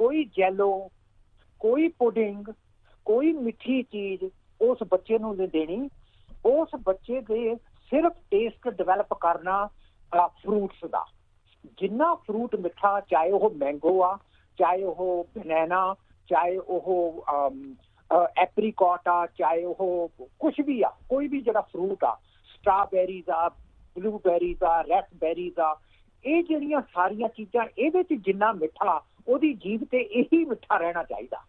ਕੋਈ 0.00 0.24
ਜੈਲੋ, 0.36 0.90
ਕੋਈ 1.60 1.88
ਪੁਡਿੰਗ 1.88 2.48
ਕੋਈ 3.08 3.32
ਮਿੱਠੀ 3.32 3.82
ਚੀਜ਼ 3.82 4.24
ਉਸ 4.60 4.78
ਬੱਚੇ 4.90 5.18
ਨੂੰ 5.18 5.34
ਨਹੀਂ 5.36 5.48
ਦੇਣੀ। 5.48 5.88
ਉਸ 6.46 6.74
ਬੱਚੇ 6.84 7.20
ਦੇ 7.20 7.54
ਸਿਰਫ 7.90 8.12
ਟੇਸਟ 8.30 8.68
ਡਿਵੈਲਪ 8.68 9.14
ਕਰਨਾ 9.14 9.68
ਫਰੂਟਸ 10.12 10.84
ਦਾ। 10.90 11.04
ਜਿੰਨਾ 11.78 12.14
ਫਰੂਟ 12.14 12.56
ਮਿੱਠਾ, 12.56 13.00
ਚਾਹੇ 13.00 13.30
ਉਹ 13.30 13.50
ਮੈਂਗੋ 13.56 14.02
ਆ, 14.04 14.16
ਚਾਹੇ 14.58 14.84
ਉਹ 14.84 15.26
ਬਨਾਨਾ 15.36 15.94
ਚਾਹੇ 16.28 16.56
ਉਹ 16.58 17.24
ਐਪਰੀਕੋਟ 18.38 19.08
ਆ, 19.08 19.26
ਚਾਹੇ 19.38 19.64
ਉਹ 19.64 20.10
ਕੁਝ 20.18 20.54
ਵੀ 20.66 20.80
ਆ, 20.82 20.92
ਕੋਈ 21.08 21.28
ਵੀ 21.28 21.40
ਜਿਹੜਾ 21.40 21.60
ਫਰੂਟ 21.72 22.04
ਆ 22.04 22.14
ਸਟ੍ਰਾਬੇਰੀਜ਼ 22.48 23.30
ਆ 23.30 23.48
ਬਲੂਬੇਰੀਜ਼ 23.48 24.64
ਆ 24.64 24.80
ਰੈਸਬੇਰੀਜ਼ 24.82 25.58
ਆ, 25.60 25.74
ਇਹ 26.24 26.42
ਜਿਹੜੀਆਂ 26.44 26.80
ਸਾਰੀਆਂ 26.94 27.28
ਚੀਜ਼ਾਂ, 27.28 27.66
ਇਹਦੇ 27.78 27.98
ਵਿੱਚ 27.98 28.24
ਜਿੰਨਾ 28.24 28.52
ਮਿੱਠਾ, 28.52 29.00
ਉਹਦੀ 29.28 29.52
ਜੀਭ 29.54 29.84
ਤੇ 29.90 30.00
ਇਹੀ 30.00 30.44
ਮਿੱਠਾ 30.44 30.76
ਰਹਿਣਾ 30.78 31.02
ਚਾਹੀਦਾ। 31.04 31.44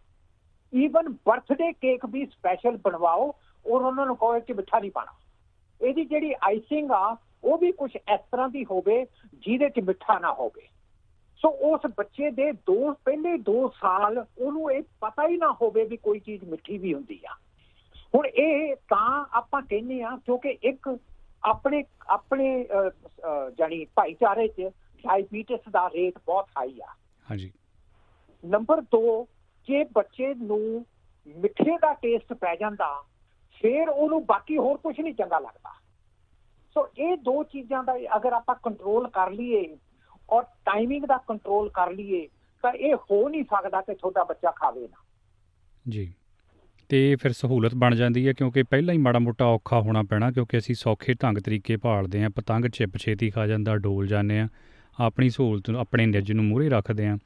ਈਵਨ 0.72 1.08
ਬਰਥਡੇ 1.26 1.72
ਕੇਕ 1.72 2.06
ਵੀ 2.06 2.24
ਸਪੈਸ਼ਲ 2.26 2.76
ਬਣਵਾਓ 2.84 3.28
ਔਰ 3.66 3.82
ਉਹਨਾਂ 3.82 4.06
ਨੂੰ 4.06 4.16
ਕਹੋ 4.16 4.40
ਕਿ 4.40 4.52
ਮਿੱਠਾ 4.52 4.78
ਨਹੀਂ 4.78 4.90
ਪਾਣਾ। 4.90 5.12
ਇਹਦੀ 5.80 6.04
ਜਿਹੜੀ 6.04 6.34
ਆਈਸਿੰਗ 6.42 6.90
ਆ 6.92 7.16
ਉਹ 7.44 7.58
ਵੀ 7.58 7.70
ਕੁਝ 7.72 7.90
ਇਸ 7.96 8.20
ਤਰ੍ਹਾਂ 8.32 8.48
ਦੀ 8.48 8.64
ਹੋਵੇ 8.64 9.04
ਜਿਹਦੇ 9.36 9.68
'ਚ 9.68 9.80
ਮਿੱਠਾ 9.80 10.18
ਨਾ 10.18 10.32
ਹੋਵੇ। 10.32 10.68
ਸੋ 11.40 11.48
ਉਸ 11.66 11.86
ਬੱਚੇ 11.96 12.30
ਦੇ 12.30 12.50
ਦੋ 12.66 12.92
ਪਹਿਲੇ 13.04 13.36
2 13.44 13.68
ਸਾਲ 13.76 14.24
ਉਹਨੂੰ 14.38 14.72
ਇਹ 14.72 14.82
ਪਤਾ 15.00 15.26
ਹੀ 15.28 15.36
ਨਾ 15.36 15.50
ਹੋਵੇ 15.62 15.84
ਵੀ 15.84 15.96
ਕੋਈ 15.96 16.18
ਚੀਜ਼ 16.18 16.44
ਮਿੱਠੀ 16.44 16.78
ਵੀ 16.78 16.92
ਹੁੰਦੀ 16.94 17.20
ਆ। 17.26 17.34
ਹੁਣ 18.14 18.26
ਇਹ 18.26 18.74
ਤਾਂ 18.88 19.24
ਆਪਾਂ 19.32 19.62
ਕਹਿੰਦੇ 19.62 20.02
ਆ 20.02 20.16
ਕਿਉਂਕਿ 20.16 20.56
ਇੱਕ 20.62 20.88
ਆਪਣੇ 21.42 21.82
ਆਪਣੇ 22.10 22.66
ਜਾਨੀ 23.58 23.84
ਭਾਈਚਾਰੇ 23.94 24.46
'ਚ 24.48 24.70
ਡਾਇਬੀਟਿਸ 25.04 25.60
ਦਾ 25.70 25.88
ਰੇਟ 25.88 26.18
ਬਹੁਤ 26.26 26.48
ਹਾਈ 26.58 26.80
ਆ। 26.80 26.94
ਹਾਂਜੀ। 27.30 27.50
ਨੰਬਰ 28.44 28.82
2 28.94 29.02
ਜੇ 29.70 29.84
ਬੱਚੇ 29.84 30.34
ਨੂੰ 30.34 30.86
ਮਿੱਠੇ 31.36 31.78
ਦਾ 31.78 31.92
ਟੇਸਟ 31.92 32.32
ਪੈ 32.32 32.56
ਜਾਂਦਾ, 32.56 33.04
ਫਿਰ 33.62 33.88
ਉਹਨੂੰ 33.88 34.26
ਬਾਕੀ 34.26 34.58
ਹੋਰ 34.58 34.78
ਕੁਝ 34.78 35.00
ਨਹੀਂ 35.00 35.14
ਚੰਗਾ 35.14 35.38
ਲੱਗਦਾ। 35.38 35.70
ਸੋ 36.74 36.88
ਇਹ 36.98 37.16
ਦੋ 37.16 37.44
ਚੀਜ਼ਾਂ 37.44 37.84
ਦਾ 37.84 37.94
ਅਗਰ 38.16 38.32
ਆਪਾਂ 38.32 38.54
ਕੰਟਰੋਲ 38.54 39.08
ਕਰ 39.08 39.30
ਲਈਏ 39.30 39.76
ਔਰ 40.30 40.42
ਟਾਈਮਿੰਗ 40.42 41.04
ਦਾ 41.04 41.16
ਕੰਟਰੋਲ 41.16 41.70
ਕਰ 41.70 41.90
ਲਈਏ, 41.90 42.28
ਤਾਂ 42.62 42.72
ਇਹ 42.72 42.94
ਹੋ 42.94 43.28
ਨਹੀਂ 43.28 43.44
ਸਕਦਾ 43.44 43.80
ਕਿ 43.80 43.94
ਤੁਹਾਡਾ 43.94 44.24
ਬੱਚਾ 44.24 44.50
ਖਾਵੇ 44.50 44.80
ਨਾ। 44.80 45.04
ਜੀ। 45.88 46.14
ਤੇ 46.88 47.16
ਫਿਰ 47.16 47.32
ਸਹੂਲਤ 47.32 47.74
ਬਣ 47.74 47.94
ਜਾਂਦੀ 47.94 48.28
ਹੈ 48.28 48.32
ਕਿਉਂਕਿ 48.32 48.62
ਪਹਿਲਾਂ 48.62 48.94
ਹੀ 48.94 48.98
ਮਾੜਾ 48.98 49.18
ਮੋਟਾ 49.18 49.44
ਔਖਾ 49.44 49.80
ਹੋਣਾ 49.80 50.02
ਪੈਣਾ 50.02 50.30
ਕਿਉਂਕਿ 50.30 50.58
ਅਸੀਂ 50.58 50.74
ਸੌਖੇ 50.74 51.14
ਢੰਗ 51.14 51.38
ਤਰੀਕੇ 51.38 51.76
ਭਾਲਦੇ 51.76 52.24
ਆਂ 52.24 52.30
ਪਤੰਗ 52.30 52.64
ਚਿਪ 52.64 52.96
ਛੇਤੀ 52.96 53.30
ਖਾ 53.30 53.46
ਜਾਂਦਾ, 53.46 53.76
ਡੋਲ 53.76 54.06
ਜਾਂਦੇ 54.06 54.40
ਆ 54.40 54.48
ਆਪਣੀ 55.00 55.30
ਸਹੂਲਤ 55.30 55.70
ਨੂੰ, 55.70 55.80
ਆਪਣੇ 55.80 56.06
ਨਿੱਜ 56.06 56.32
ਨੂੰ 56.32 56.44
ਮੂਹਰੇ 56.44 56.68
ਰੱਖਦੇ 56.68 57.06
ਆ 57.06 57.18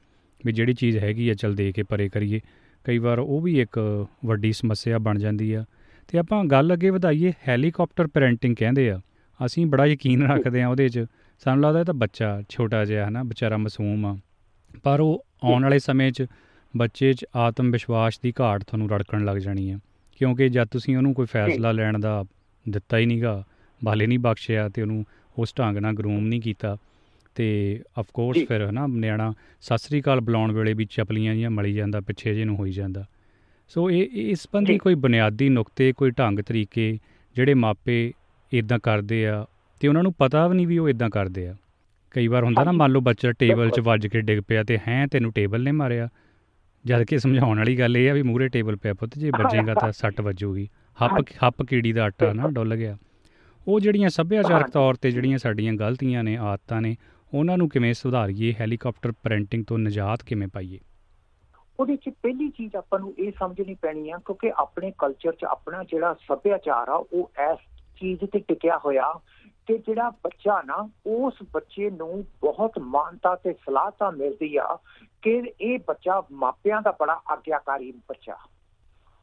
ਵੀ 0.46 0.52
ਜਿਹੜੀ 0.52 0.72
ਚੀਜ਼ 0.72 0.98
ਹੈਗੀ 0.98 1.28
ਆ, 1.28 1.34
ਚਲ 1.34 1.54
ਦੇ 1.54 1.72
ਕੇ 1.72 1.82
ਪਰੇ 1.82 2.08
ਕਰੀਏ। 2.08 2.40
ਕਈ 2.84 2.98
ਵਾਰ 2.98 3.18
ਉਹ 3.18 3.40
ਵੀ 3.40 3.60
ਇੱਕ 3.60 4.06
ਵੱਡੀ 4.26 4.52
ਸਮੱਸਿਆ 4.52 4.98
ਬਣ 4.98 5.18
ਜਾਂਦੀ 5.18 5.52
ਆ। 5.52 5.64
ਤੇ 6.08 6.18
ਆਪਾਂ 6.18 6.44
ਗੱਲ 6.44 6.72
ਅੱਗੇ 6.72 6.90
ਵਧਾਈਏ, 6.90 7.32
ਹੈਲੀਕਾਪਟਰ 7.48 8.06
ਪੈਰੈਂਟਿੰਗ 8.06 8.56
ਕਹਿੰਦੇ 8.56 8.90
ਆ। 8.90 9.00
ਅਸੀਂ 9.46 9.66
ਬੜਾ 9.66 9.86
ਯਕੀਨ 9.86 10.22
ਰੱਖਦੇ 10.22 10.62
ਆ 10.62 10.68
ਉਹਦੇ 10.68 10.88
'ਚ। 10.88 11.06
ਸਾਨੂੰ 11.38 11.64
ਲੱਗਦਾ 11.64 11.80
ਇਹ 11.80 11.84
ਤਾਂ 11.84 11.94
ਬੱਚਾ 11.94 12.42
ਛੋਟਾ 12.48 12.84
ਜਿਹਾ 12.84 13.08
ਹਨਾ, 13.08 13.22
ਵਿਚਾਰਾ 13.22 13.56
ਮਾਸੂਮ 13.56 14.06
ਆ। 14.06 14.18
ਪਰ 14.82 15.00
ਉਹ 15.00 15.26
ਆਉਣ 15.44 15.62
ਵਾਲੇ 15.62 15.78
ਸਮੇਂ 15.78 16.12
'ਚ 16.12 16.26
ਬੱਚੇ 16.76 17.12
'ਚ 17.12 17.26
ਆਤਮ 17.36 17.70
ਵਿਸ਼ਵਾਸ 17.70 18.20
ਦੀ 18.20 18.32
ਘਾਟ 18.40 18.64
ਤੁਹਾਨੂੰ 18.64 18.90
ਰੜਕਣ 18.90 19.24
ਲੱਗ 19.24 19.36
ਜਾਣੀ 19.36 19.70
ਹੈ 19.70 19.78
ਕਿਉਂਕਿ 20.18 20.48
ਜਦ 20.48 20.64
ਤੁਸੀਂ 20.64 20.96
ਉਹਨੂੰ 20.96 21.14
ਕੋਈ 21.14 21.26
ਫੈਸਲਾ 21.26 21.72
ਲੈਣ 21.72 21.98
ਦਾ 21.98 22.24
ਦਿੱਤਾ 22.68 22.98
ਹੀ 22.98 23.06
ਨਹੀਂਗਾ 23.06 23.44
ਬਾਲੇ 23.84 24.06
ਨਹੀਂ 24.06 24.18
ਬਖਸ਼ਿਆ 24.18 24.68
ਤੇ 24.68 24.82
ਉਹਨੂੰ 24.82 25.04
ਉਸ 25.38 25.54
ਢੰਗ 25.58 25.78
ਨਾਲ 25.78 25.94
ਗਰੂਮ 25.94 26.26
ਨਹੀਂ 26.26 26.40
ਕੀਤਾ 26.40 26.76
ਤੇ 27.34 27.80
ਆਫ 27.98 28.06
ਕੋਰਸ 28.14 28.48
ਫਿਰ 28.48 28.70
ਹਨਾ 28.70 28.86
ਨਿਆਣਾ 28.86 29.32
ਸਤਿ 29.60 29.78
ਸ੍ਰੀ 29.78 30.00
ਅਕਾਲ 30.00 30.20
ਬੁਲਾਉਣ 30.20 30.52
ਵੇਲੇ 30.52 30.74
ਵੀ 30.74 30.86
ਚਪਲੀਆਂ 30.90 31.34
ਜੀਆਂ 31.34 31.50
ਮਲੀ 31.50 31.72
ਜਾਂਦਾ 31.72 32.00
ਪਿੱਛੇ 32.00 32.34
ਜੇ 32.34 32.44
ਨੂੰ 32.44 32.56
ਹੋਈ 32.56 32.70
ਜਾਂਦਾ। 32.70 33.04
ਸੋ 33.68 33.90
ਇਹ 33.90 34.08
ਇਸ 34.12 34.48
ਬੰਦੀ 34.52 34.78
ਕੋਈ 34.78 34.94
ਬੁਨਿਆਦੀ 34.94 35.48
ਨੁਕਤੇ 35.48 35.92
ਕੋਈ 35.92 36.10
ਢੰਗ 36.10 36.38
ਤਰੀਕੇ 36.38 36.98
ਜਿਹੜੇ 37.36 37.54
ਮਾਪੇ 37.54 38.12
ਇਦਾਂ 38.52 38.78
ਕਰਦੇ 38.78 39.26
ਆ 39.26 39.46
ਤੇ 39.80 39.88
ਉਹਨਾਂ 39.88 40.02
ਨੂੰ 40.02 40.12
ਪਤਾ 40.12 40.48
ਵੀ 40.48 40.56
ਨਹੀਂ 40.56 40.66
ਵੀ 40.66 40.78
ਉਹ 40.78 40.88
ਇਦਾਂ 40.88 41.10
ਕਰਦੇ 41.10 41.48
ਆ। 41.48 41.56
ਕਈ 42.10 42.26
ਵਾਰ 42.26 42.44
ਹੁੰਦਾ 42.44 42.64
ਨਾ 42.64 42.72
ਮੰਨ 42.72 42.92
ਲਓ 42.92 43.00
ਬੱਚਾ 43.00 43.32
ਟੇਬਲ 43.32 43.70
'ਚ 43.70 43.80
ਵੱਜ 43.80 44.06
ਕੇ 44.06 44.20
ਡਿੱਗ 44.20 44.42
ਪਿਆ 44.48 44.62
ਤੇ 44.62 44.78
ਹੈ 44.88 45.06
ਤੈਨੂੰ 45.06 45.32
ਟੇਬਲ 45.32 45.62
ਨੇ 45.62 45.72
ਮਾਰਿਆ। 45.72 46.08
ਜਦ 46.86 47.02
ਕਿ 47.02 47.18
ਸਮਝਾਉਣ 47.18 47.58
ਵਾਲੀ 47.58 47.78
ਗੱਲ 47.78 47.96
ਇਹ 47.96 48.10
ਆ 48.10 48.14
ਵੀ 48.14 48.22
ਮੂਰੇ 48.22 48.48
ਟੇਬਲ 48.48 48.76
ਪਿਆ 48.76 48.94
ਪੁੱਤ 48.94 49.18
ਜੇ 49.18 49.30
ਵੱਜੇਗਾ 49.30 49.74
ਤਾਂ 49.74 49.92
ਸੱਟ 49.98 50.20
ਵੱਜੂਗੀ। 50.20 50.68
ਹੱਪ 51.04 51.24
ਹੱਪ 51.46 51.62
ਕੀੜੀ 51.62 51.92
ਦਾ 51.92 52.04
ਆਟਾ 52.04 52.32
ਨਾ 52.32 52.48
ਡੁੱਲ 52.48 52.76
ਗਿਆ। 52.76 52.96
ਉਹ 53.68 53.80
ਜਿਹੜੀਆਂ 53.80 54.08
ਸੱਭਿਆਚਾਰਕ 54.08 54.70
ਤੌਰ 54.70 54.94
ਤੇ 54.94 55.10
ਜਿਹੜੀਆਂ 55.10 55.38
ਸਾਡੀਆਂ 55.38 55.72
ਗਲਤੀਆਂ 55.72 56.24
ਨੇ 56.24 56.36
ਆਦਤਾਂ 56.36 56.82
ਨੇ 56.82 56.96
ਉਹਨਾਂ 57.34 57.58
ਨੂੰ 57.58 57.68
ਕਿਵੇਂ 57.68 57.94
ਸੁਧਾਰੀਏ, 57.94 58.54
ਹੈਲੀਕਾਪਟਰ 58.60 59.12
ਪੈਰੈਂਟਿੰਗ 59.12 59.64
ਤੋਂ 59.64 59.78
ਨਜਾਤ 59.78 60.22
ਕਿਵੇਂ 60.22 60.48
ਪਾਈਏ? 60.48 60.78
ਉਹਦੇ 61.80 61.96
'ਚ 61.96 62.08
ਪਹਿਲੀ 62.08 62.50
ਚੀਜ਼ 62.50 62.76
ਆਪਾਂ 62.76 62.98
ਨੂੰ 62.98 63.14
ਇਹ 63.18 63.32
ਸਮਝਣੀ 63.38 63.74
ਪੈਣੀ 63.74 64.10
ਆ, 64.10 64.18
ਕਿਉਂਕਿ 64.18 64.52
ਆਪਣੇ 64.56 64.92
ਕਲਚਰ 64.98 65.32
'ਚ 65.32 65.44
ਆਪਣਾ 65.44 65.84
ਜਿਹੜਾ 65.84 66.14
ਸੱਭਿਆਚਾਰ 66.14 66.88
ਆ, 66.88 66.94
ਉਹ 67.12 67.30
ਇਸ 67.52 67.58
ਚੀਜ਼ 68.00 68.24
ਤੇ 68.24 68.38
ਟਿਕਿਆ 68.38 68.78
ਹੋਇਆ 68.84 69.12
ਕਿ 69.66 69.78
ਜਿਹੜਾ 69.78 70.10
ਬੱਚਾ 70.10 70.62
ਨਾ, 70.62 70.88
ਉਸ 71.06 71.34
ਬੱਚੇ 71.52 71.90
ਨੂੰ 71.90 72.26
ਬਹੁਤ 72.40 72.78
ਮਾਨਤਾ 72.78 73.36
ਤੇ 73.36 73.52
ਸਲਾਹਤਾ 73.52 74.10
ਮਿਲਦੀ 74.10 74.56
ਆ 74.56 74.78
ਕਿ 75.22 75.52
ਇਹ 75.60 75.78
ਬੱਚਾ 75.88 76.22
ਮਾਪਿਆਂ 76.32 76.82
ਦਾ 76.82 76.90
ਬੜਾ 77.00 77.20
ਆਗਿਆਕਾਰੀ 77.32 77.92
ਬੱਚਾ। 77.92 78.36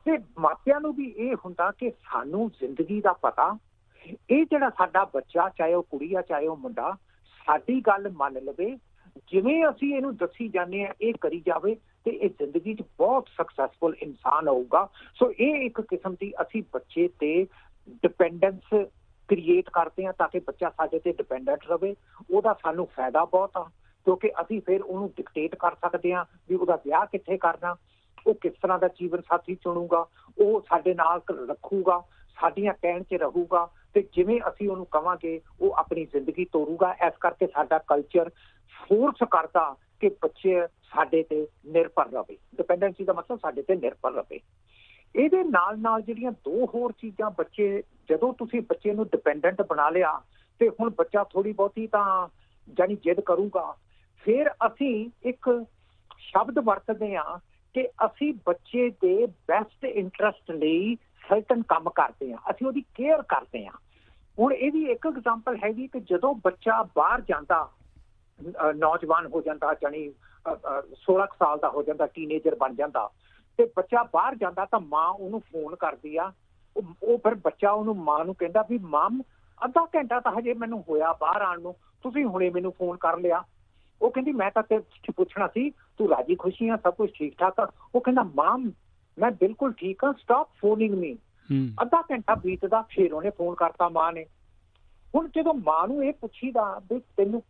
ਤੇ 0.06 0.18
ਮਾਪਿਆਂ 0.40 0.82
ਨੂੰ 0.82 0.96
ਵੀ 0.96 1.14
ਇਹ 1.18 1.36
ਹੁੰਦਾ 1.36 1.72
ਕਿ 1.72 1.90
ਸਾਨੂੰ 1.90 2.50
ਜ਼ਿੰਦਗੀ 2.50 3.02
ਦਾ 3.02 3.14
ਪਤਾ, 3.14 3.58
ਇਹ 4.30 4.46
ਜਿਹੜਾ 4.46 4.70
ਸਾਡਾ 4.70 5.06
ਬੱਚਾ, 5.06 5.50
ਚਾਹੇ 5.50 5.74
ਉਹ 5.74 5.84
ਕੁੜੀ 5.84 6.14
ਆ, 6.14 6.22
ਚਾਹੇ 6.22 6.48
ਉਹ 6.48 6.58
ਮੁੰਡਾ 6.58 6.98
ਸਾਡੀ 7.46 7.80
ਗੱਲ 7.82 8.10
ਮੰਨ 8.12 8.40
ਲਵੇ, 8.44 8.76
ਜਿਵੇਂ 9.28 9.64
ਅਸੀਂ 9.66 9.94
ਇਹਨੂੰ 9.96 10.16
ਦੱਸੀ 10.18 10.48
ਜਾਂਦੇ 10.48 10.84
ਆ 10.86 10.94
ਇਹ 11.02 11.14
ਕਰੀ 11.22 11.40
ਜਾਵੇ 11.46 11.76
ਤੇ 12.06 12.12
ਇਹ 12.12 12.30
ਜ਼ਿੰਦਗੀ 12.30 12.74
'ਚ 12.74 12.84
ਬਹੁਤ 12.98 13.28
ਸਕਸੈਸਫੁਲ 13.38 13.96
ਇਨਸਾਨ 14.02 14.48
ਹੋਊਗਾ। 14.48 14.88
ਸੋ 15.16 15.32
ਇਹ 15.32 15.66
ਇੱਕ 15.66 15.82
ਕਿਸਮ 15.82 16.16
ਦੀ 16.20 16.32
ਅਸੀਂ 16.42 16.64
ਬੱਚੇ 16.74 17.08
ਤੇ 17.20 17.48
ਡਿਪੈਂਡੈਂਸ 18.04 18.74
ਕ੍ਰੀਏਟ 19.30 19.70
ਕਰਦੇ 19.70 20.06
ਆ 20.06 20.12
ਤਾਂ 20.12 20.28
ਕਿ 20.28 20.40
ਬੱਚਾ 20.40 20.70
ਸਾਡੇ 20.70 21.00
ਤੇ 21.00 21.12
ਡਿਪੈਂਡੈਂਟ 21.12 21.68
ਰਵੇ। 21.68 21.96
ਉਹਦਾ 22.32 22.54
ਸਾਨੂੰ 22.54 22.88
ਫਾਇਦਾ 22.96 23.26
ਬਹੁਤ 23.26 23.58
ਆ, 23.58 23.64
ਕਿਉਂਕਿ 24.06 24.32
ਅਸੀਂ 24.42 24.62
ਫਿਰ 24.62 24.82
ਉਹਨੂੰ 24.82 25.12
ਡਿਕਟੇਟ 25.18 25.56
ਕਰ 25.56 25.76
ਸਕਦੇ 25.76 26.12
ਆ 26.12 26.26
ਵੀ 26.50 26.56
ਉਹਦਾ 26.56 26.76
ਵਿਆਹ 26.86 27.06
ਕਿੱਥੇ 27.06 27.38
ਕਰਨਾ, 27.38 27.76
ਉਹ 28.28 28.34
ਕਿਸ 28.34 28.54
ਤਰ੍ਹਾਂ 28.62 28.80
ਦਾ 28.80 28.88
ਜੀਵਨ 29.00 29.22
ਸਾਥੀ 29.22 29.56
ਚੁਣੂਗਾ, 29.56 30.06
ਉਹ 30.38 30.62
ਸਾਡੇ 30.70 30.94
ਨਾਲ 30.94 31.22
ਰੱਖੂਗਾ, 31.50 32.02
ਸਾਡੀਆਂ 32.38 32.74
ਕਹਿਣ 32.74 33.04
'ਚ 33.04 33.14
ਰਹੂਗਾ। 33.14 33.68
ਤੇ 33.94 34.02
ਜਿਵੇਂ 34.14 34.40
ਅਸੀਂ 34.50 34.70
ਉਹਨੂੰ 34.70 34.86
ਕਵਾਂਗੇ, 34.86 35.40
ਉਹ 35.62 35.74
ਆਪਣੀ 35.74 36.06
ਜ਼ਿੰਦਗੀ 36.06 36.46
ਤੋਰੂਗਾ 36.46 36.94
ਇਸ 37.08 37.14
ਕਰਕੇ 37.20 37.48
ਸਾਡਾ 37.48 37.78
ਕਲਚਰ 37.78 38.30
ਫੋਰਸ 38.90 39.28
ਕਰਦਾ 39.32 39.76
ਕਿ 40.00 40.10
ਬੱਚੇ 40.10 40.68
ਸਾਡੇ 40.68 41.24
ਤੇ 41.24 41.48
ਨਿਰਭਰ 41.66 42.10
ਰਵੇ 42.12 42.38
ਡਿਪੈਂਡੈਂਸੀ 42.58 43.04
ਦਾ 43.04 43.14
ਮਤਲਬ 43.14 43.40
ਸਾਡੇ 43.40 43.62
ਤੇ 43.62 43.76
ਨਿਰਭਰ 43.76 44.12
ਰਵੇ 44.12 44.40
ਇਹਦੇ 45.16 45.44
ਨਾਲ 45.44 45.80
ਨਾਲ 45.80 46.02
ਜਿਹੜੀਆਂ 46.02 46.32
ਦੋ 46.32 46.66
ਹੋਰ 46.66 46.92
ਚੀਜ਼ਾਂ 46.92 47.32
ਬੱਚੇ, 47.32 47.84
ਜਦੋਂ 48.10 48.34
ਤੁਸੀਂ 48.34 48.62
ਬੱਚੇ 48.62 48.94
ਨੂੰ 48.94 49.06
ਡਿਪੈਂਡੈਂਟ 49.06 49.62
ਬਣਾ 49.62 49.90
ਲਿਆ, 49.90 50.22
ਤੇ 50.60 50.70
ਹੁਣ 50.70 50.90
ਬੱਚਾ 50.90 51.24
ਥੋੜੀ 51.24 51.52
ਬਹੁਤੀ 51.52 51.88
ਤਾਂ 51.88 52.28
ਜਾਨੀ 52.78 52.96
ਜਿੱਦ 52.96 53.20
ਕਰੂਗਾ, 53.20 53.76
ਫਿਰ 54.24 54.50
ਅਸੀਂ 54.68 55.10
ਇੱਕ 55.24 55.66
ਸ਼ਬਦ 56.20 56.60
ਵਰਤਦੇ 56.60 57.16
ਆ 57.16 57.40
ਕਿ 57.74 57.88
ਅਸੀਂ 58.06 58.34
ਬੱਚੇ 58.46 58.90
ਦੇ 58.90 59.26
ਬੈਸਟ 59.26 59.86
ਇੰਟਰਸਟ 59.86 60.52
ਲਈ 60.52 60.98
ਸਰਟਨ 61.22 61.62
ਕੰਮ 61.68 61.90
ਕਰਦੇ 61.90 62.32
ਆ, 62.34 62.38
ਅਸੀਂ 62.52 62.68
ਉਹਦੀ 62.68 62.82
ਕੇਅਰ 62.96 63.22
ਕਰਦੇ 63.30 63.66
ਆ। 63.68 63.72
ਹੁਣ 64.38 64.54
ਇਹਦੀ 64.54 64.84
ਇੱਕ 64.92 65.08
ਐਗਜ਼ਾਮਪਲ 65.08 65.58
ਹੈਗੀ 65.64 65.88
ਕਿ 65.88 66.00
ਜਦੋਂ 66.10 66.34
ਬੱਚਾ 66.44 66.82
ਬਾਹਰ 66.96 67.22
ਜਾਂਦਾ 67.22 67.70
ਨੌਜਵਾਨ 68.76 69.26
ਹੋ 69.26 69.42
ਜਾਂਦਾ 69.42 69.74
ਜਾਨੀ 69.82 70.04
16 71.02 71.26
ਸਾਲ 71.40 71.60
ਦਾ 71.60 71.70
ਹੋ 71.70 71.84
ਜਾਂਦਾ 71.84 72.06
ਟੀਨੇਜਰ 72.08 72.56
ਬਣ 72.56 72.76
ਜਾਂਦਾ, 72.76 73.10
ਤੇ 73.60 73.66
ਬੱਚਾ 73.78 74.04
ਬਾਹਰ 74.14 74.36
ਜਾਂਦਾ 74.36 74.66
ਤਾਂ 74.66 74.80
ਮਾਂ 74.80 75.08
ਉਹਨੂੰ 75.10 75.42
ਫੋਨ 75.52 75.76
ਕਰਦੀ 75.76 76.16
ਆ। 76.18 76.32
ਉਹ 76.76 77.18
ਫਿਰ 77.18 77.36
ਬੱਚਾ 77.44 77.72
ਉਹਨੂੰ 77.72 77.96
ਮਾਂ 77.98 78.24
ਨੂੰ 78.26 78.36
ਕਹਿੰਦਾ 78.36 78.62
ਵੀ, 78.70 78.78
ਮਾਮ, 78.78 79.22
ਅੱਧਾ 79.58 79.86
ਘੰਟਾ 79.96 80.20
ਤਾਂ 80.20 80.32
ਹਜੇ 80.32 80.54
ਮੈਨੂੰ 80.54 80.84
ਹੋਇਆ 80.90 81.12
ਬਾਹਰ 81.22 81.42
ਆਣ 81.42 81.62
ਨੂੰ, 81.62 81.76
ਤੁਸੀਂ 82.04 82.26
ਹੁਣੇ 82.26 82.50
ਮੈਨੂੰ 82.50 82.72
ਫੋਨ 82.72 82.98
ਕਰ 82.98 83.18
ਲਿਆ। 83.18 83.44
ਉਹ 84.02 84.12
ਕਹਿੰਦੀ, 84.12 84.32
ਮੈਂ 84.32 84.50
ਤਾਂ 84.52 84.64
ਤੇ 84.64 84.80
ਪੁੱਛਣਾ 85.12 85.48
ਸੀ, 85.48 85.70
ਤੂੰ 85.98 86.10
ਰਾਜੀ 86.10 86.36
ਖੁਸ਼ੀ 86.36 86.70
ਆ, 86.70 86.78
ਸਭ 86.78 86.94
ਕੁਝ 86.94 87.10
ਠੀਕ 87.10 87.38
ਠਾਕ 87.40 87.60
ਆ? 87.60 87.72
ਉਹ 87.96 88.02
ਕਹਿੰਦਾ, 88.02 88.24
ਮਾਮ 88.36 88.72
ਮੈਂ 89.22 89.32
ਬਿਲਕੁਲ 89.32 89.74
ਠੀਕ 89.74 90.04
ਆ 90.06 90.12
ਸਟਾਪ 90.12 90.50
ਫੋਨਿੰਗ 90.62 90.94
ਮੀ 90.94 91.18
ਅੱਧਾ 91.82 92.02
ਘੰਟਾ 92.12 92.36
ਬੀਤਦਾ 92.36 92.82
ਫਿਰ 92.82 93.14
ਉਹਨੇ 93.14 93.30
ਫੋਨ 93.30 93.56
ਕਰਤਾ 93.56 93.90
ਮਾਂ 93.90 94.12
ਨੇ। 94.14 94.26
ਹੁਣ 95.16 95.28
ਜਦੋਂ 95.36 95.54
ਮਾਂ 95.54 95.88
ਨੂੰ 95.88 96.04
ਇਹ 96.06 96.14
ਪੁੱਛੀਦਾ 96.14 96.64
ਵੀ 96.92 97.00
ਤੈਨੂੰ 97.18 97.42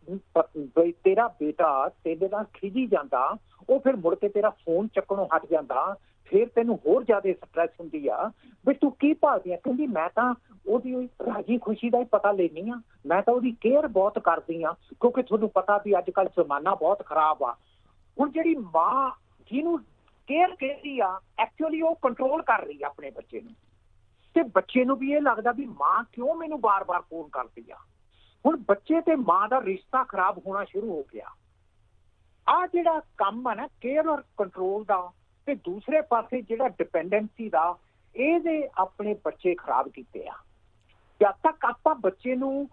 ਤੇਰਾ 1.04 1.26
ਬੇਟਾ 1.40 1.88
ਤੇਰੇ 2.04 2.28
ਨਾਲ 2.28 2.44
ਖਿਜੀ 2.54 2.86
ਜਾਂਦਾ 2.86 3.36
ਉਹ 3.70 3.78
ਫਿਰ 3.80 3.96
ਮੁੜ 3.96 4.14
ਕੇ 4.14 4.28
ਤੇਰਾ 4.28 4.50
ਫੋਨ 4.64 4.88
ਚੱਕਣੋਂ 4.94 5.26
ਹਟ 5.36 5.46
ਜਾਂਦਾ 5.50 5.94
ਫਿਰ 6.32 6.48
ਤੈਨੂੰ 6.54 6.78
ਹੋਰ 6.86 7.04
ਜ਼ਿਆਦਾ 7.04 7.32
ਸਟ੍ਰੈਸ 7.32 7.70
ਹੁੰਦੀ 7.80 8.06
ਆ 8.08 8.30
ਵੀ 8.64 8.74
ਤੂੰ 8.74 8.90
ਕੀ 9.00 9.12
ਭਾਲਦੀ 9.14 9.52
ਆ? 9.52 9.56
ਕਹਿੰਦੀ 9.56 9.86
ਮੈਂ 9.86 10.08
ਤਾਂ 10.14 10.34
ਉਹਦੀ 10.66 10.94
ਰਾਜੀ 11.26 11.58
ਖੁਸ਼ੀ 11.58 11.90
ਦਾ 11.90 11.98
ਹੀ 11.98 12.04
ਪਤਾ 12.04 12.32
ਲੈਣੀ 12.32 12.68
ਆ। 12.70 12.80
ਮੈਂ 13.06 13.22
ਤਾਂ 13.22 13.34
ਉਹਦੀ 13.34 13.50
ਕੇਅਰ 13.60 13.86
ਬਹੁਤ 13.88 14.18
ਕਰਦੀ 14.18 14.62
ਆ 14.62 14.72
ਕਿਉਂਕਿ 15.00 15.22
ਤੁਹਾਨੂੰ 15.22 15.48
ਪਤਾ 15.50 15.78
ਵੀ 15.84 15.98
ਅੱਜ 15.98 16.10
ਕੱਲ 16.10 16.28
ਜ਼ਮਾਨਾ 16.28 16.74
ਬਹੁਤ 16.74 17.02
ਖਰਾਬ 17.06 17.42
ਆ। 17.44 17.52
ਹੁਣ 18.16 18.30
ਜਿਹੜੀ 18.30 18.54
ਮਾਂ 18.54 19.10
ਜਿਹਨੂੰ 19.50 19.78
ਕੇਅਰ 20.32 20.56
ਕਹਿੰਦੀ 20.56 21.00
ਆ 21.00 21.20
ਐਕਚੁਅਲੀ 21.38 21.82
ਉਹ 21.82 21.94
ਕੰਟਰੋਲ 21.94 22.42
ਕਰ 22.42 22.66
ਰਹੀ 22.66 22.82
ਆ 22.82 22.86
ਆਪਣੇ 22.86 23.10
ਬੱਚੇ 23.10 23.40
ਨੂੰ। 23.40 23.52
ਤੇ 24.34 24.42
ਬੱਚੇ 24.42 24.84
ਨੂੰ 24.84 24.96
ਵੀ 24.96 25.12
ਇਹ 25.12 25.20
ਲੱਗਦਾ 25.20 25.52
ਵੀ 25.52 25.66
ਮਾਂ 25.66 26.04
ਕਿਉਂ 26.12 26.34
ਮੈਨੂੰ 26.34 26.60
ਬਾਰ-ਬਾਰ 26.60 27.00
ਫੋਨ 27.00 27.28
ਕਰਦੀ 27.28 27.70
ਆ? 27.70 27.76
ਹੁਣ 28.46 28.56
ਬੱਚੇ 28.56 29.00
ਤੇ 29.00 29.16
ਮਾਂ 29.16 29.48
ਦਾ 29.48 29.60
ਰਿਸ਼ਤਾ 29.60 30.04
ਖਰਾਬ 30.04 30.42
ਹੋਣਾ 30.46 30.64
ਸ਼ੁਰੂ 30.64 30.90
ਹੋ 30.90 31.02
ਗਿਆ। 31.14 31.28
ਆ 32.48 32.66
ਜਿਹੜਾ 32.66 33.00
ਕੰਮ 33.00 33.48
ਆ 33.48 33.54
ਨਾ 33.54 33.68
ਕੇਅਰ 33.80 34.06
ਔਰ 34.06 34.22
ਕੰਟਰੋਲ 34.36 34.84
ਦਾ, 34.84 35.10
ਤੇ 35.46 35.54
ਦੂਸਰੇ 35.54 36.00
ਪਾਸੇ 36.00 36.42
ਜਿਹੜਾ 36.42 36.68
ਡਿਪੈਂਡੈਂਸੀ 36.68 37.48
ਦਾ, 37.48 37.76
ਇਹਦੇ 38.16 38.68
ਆਪਣੇ 38.78 39.16
ਬੱਚੇ 39.24 39.54
ਖਰਾਬ 39.54 39.88
ਕੀਤੇ 39.88 40.28
ਆ। 40.28 40.34
ਜਦ 41.20 41.30
ਤੱਕ 41.30 41.64
ਆਪਾਂ 41.64 41.94
ਬੱਚੇ 41.94 42.36
ਨੂੰ 42.36 42.68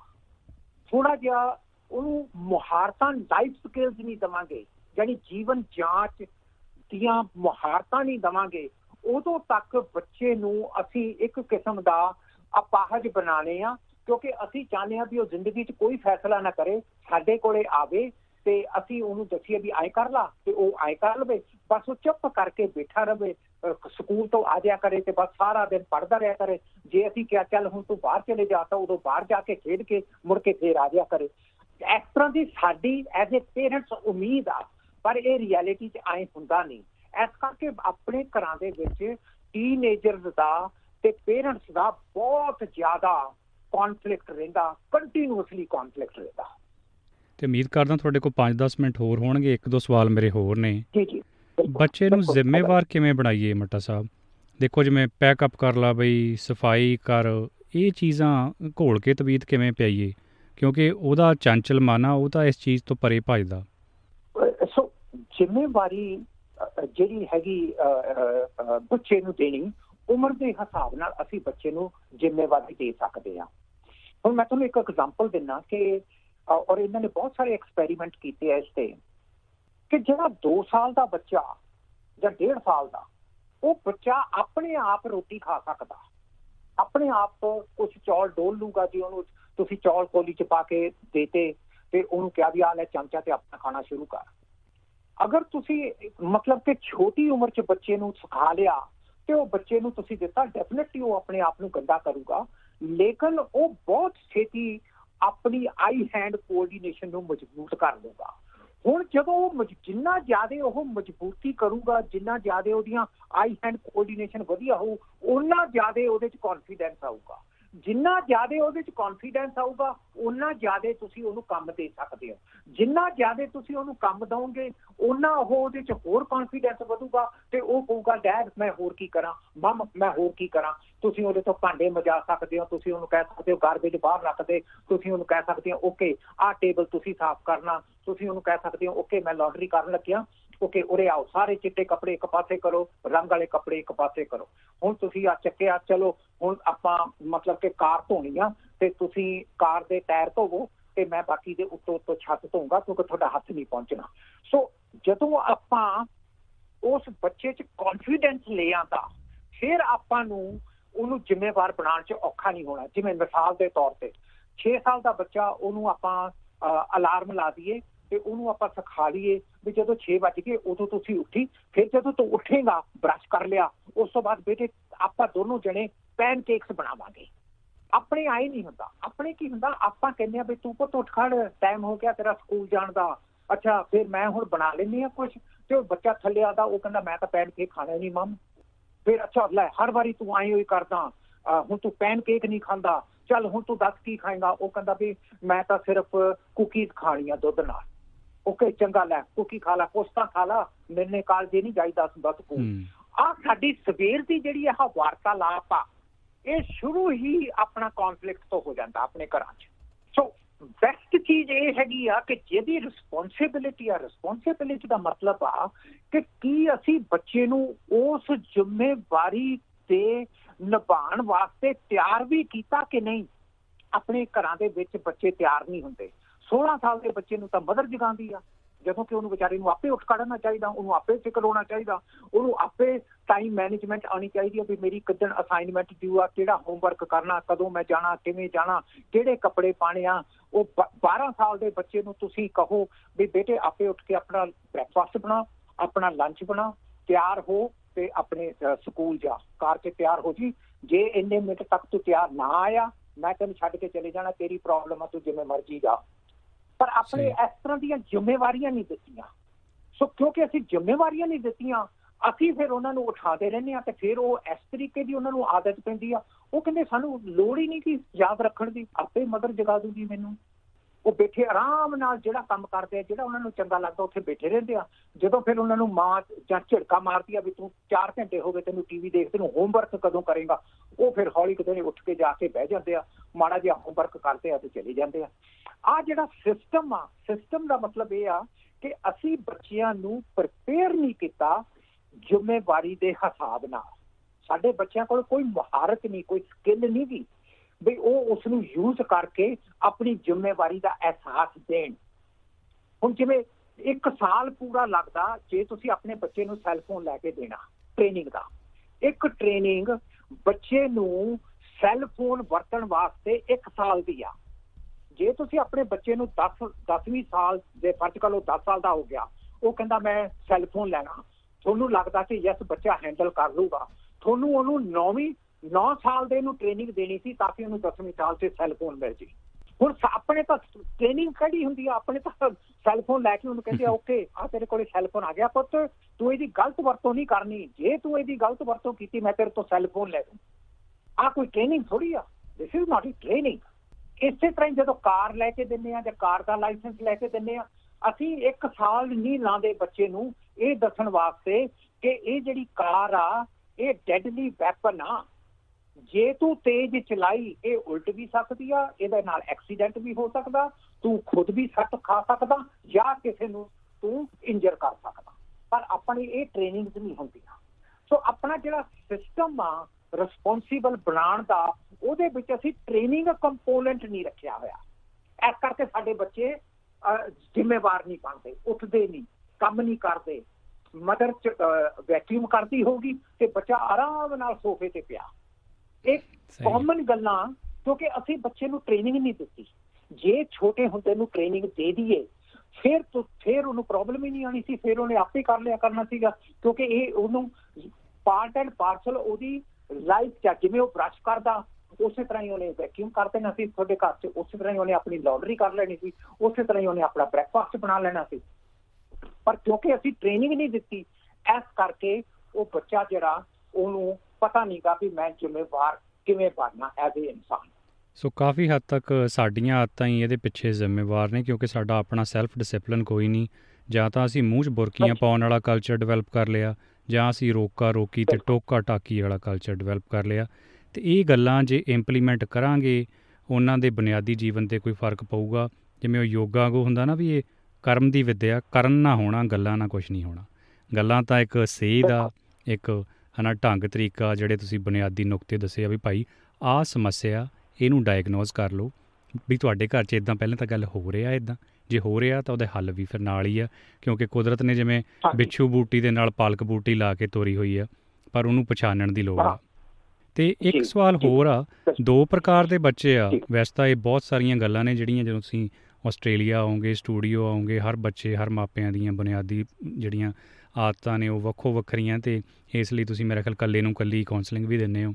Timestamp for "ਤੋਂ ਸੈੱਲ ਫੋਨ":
339.49-340.09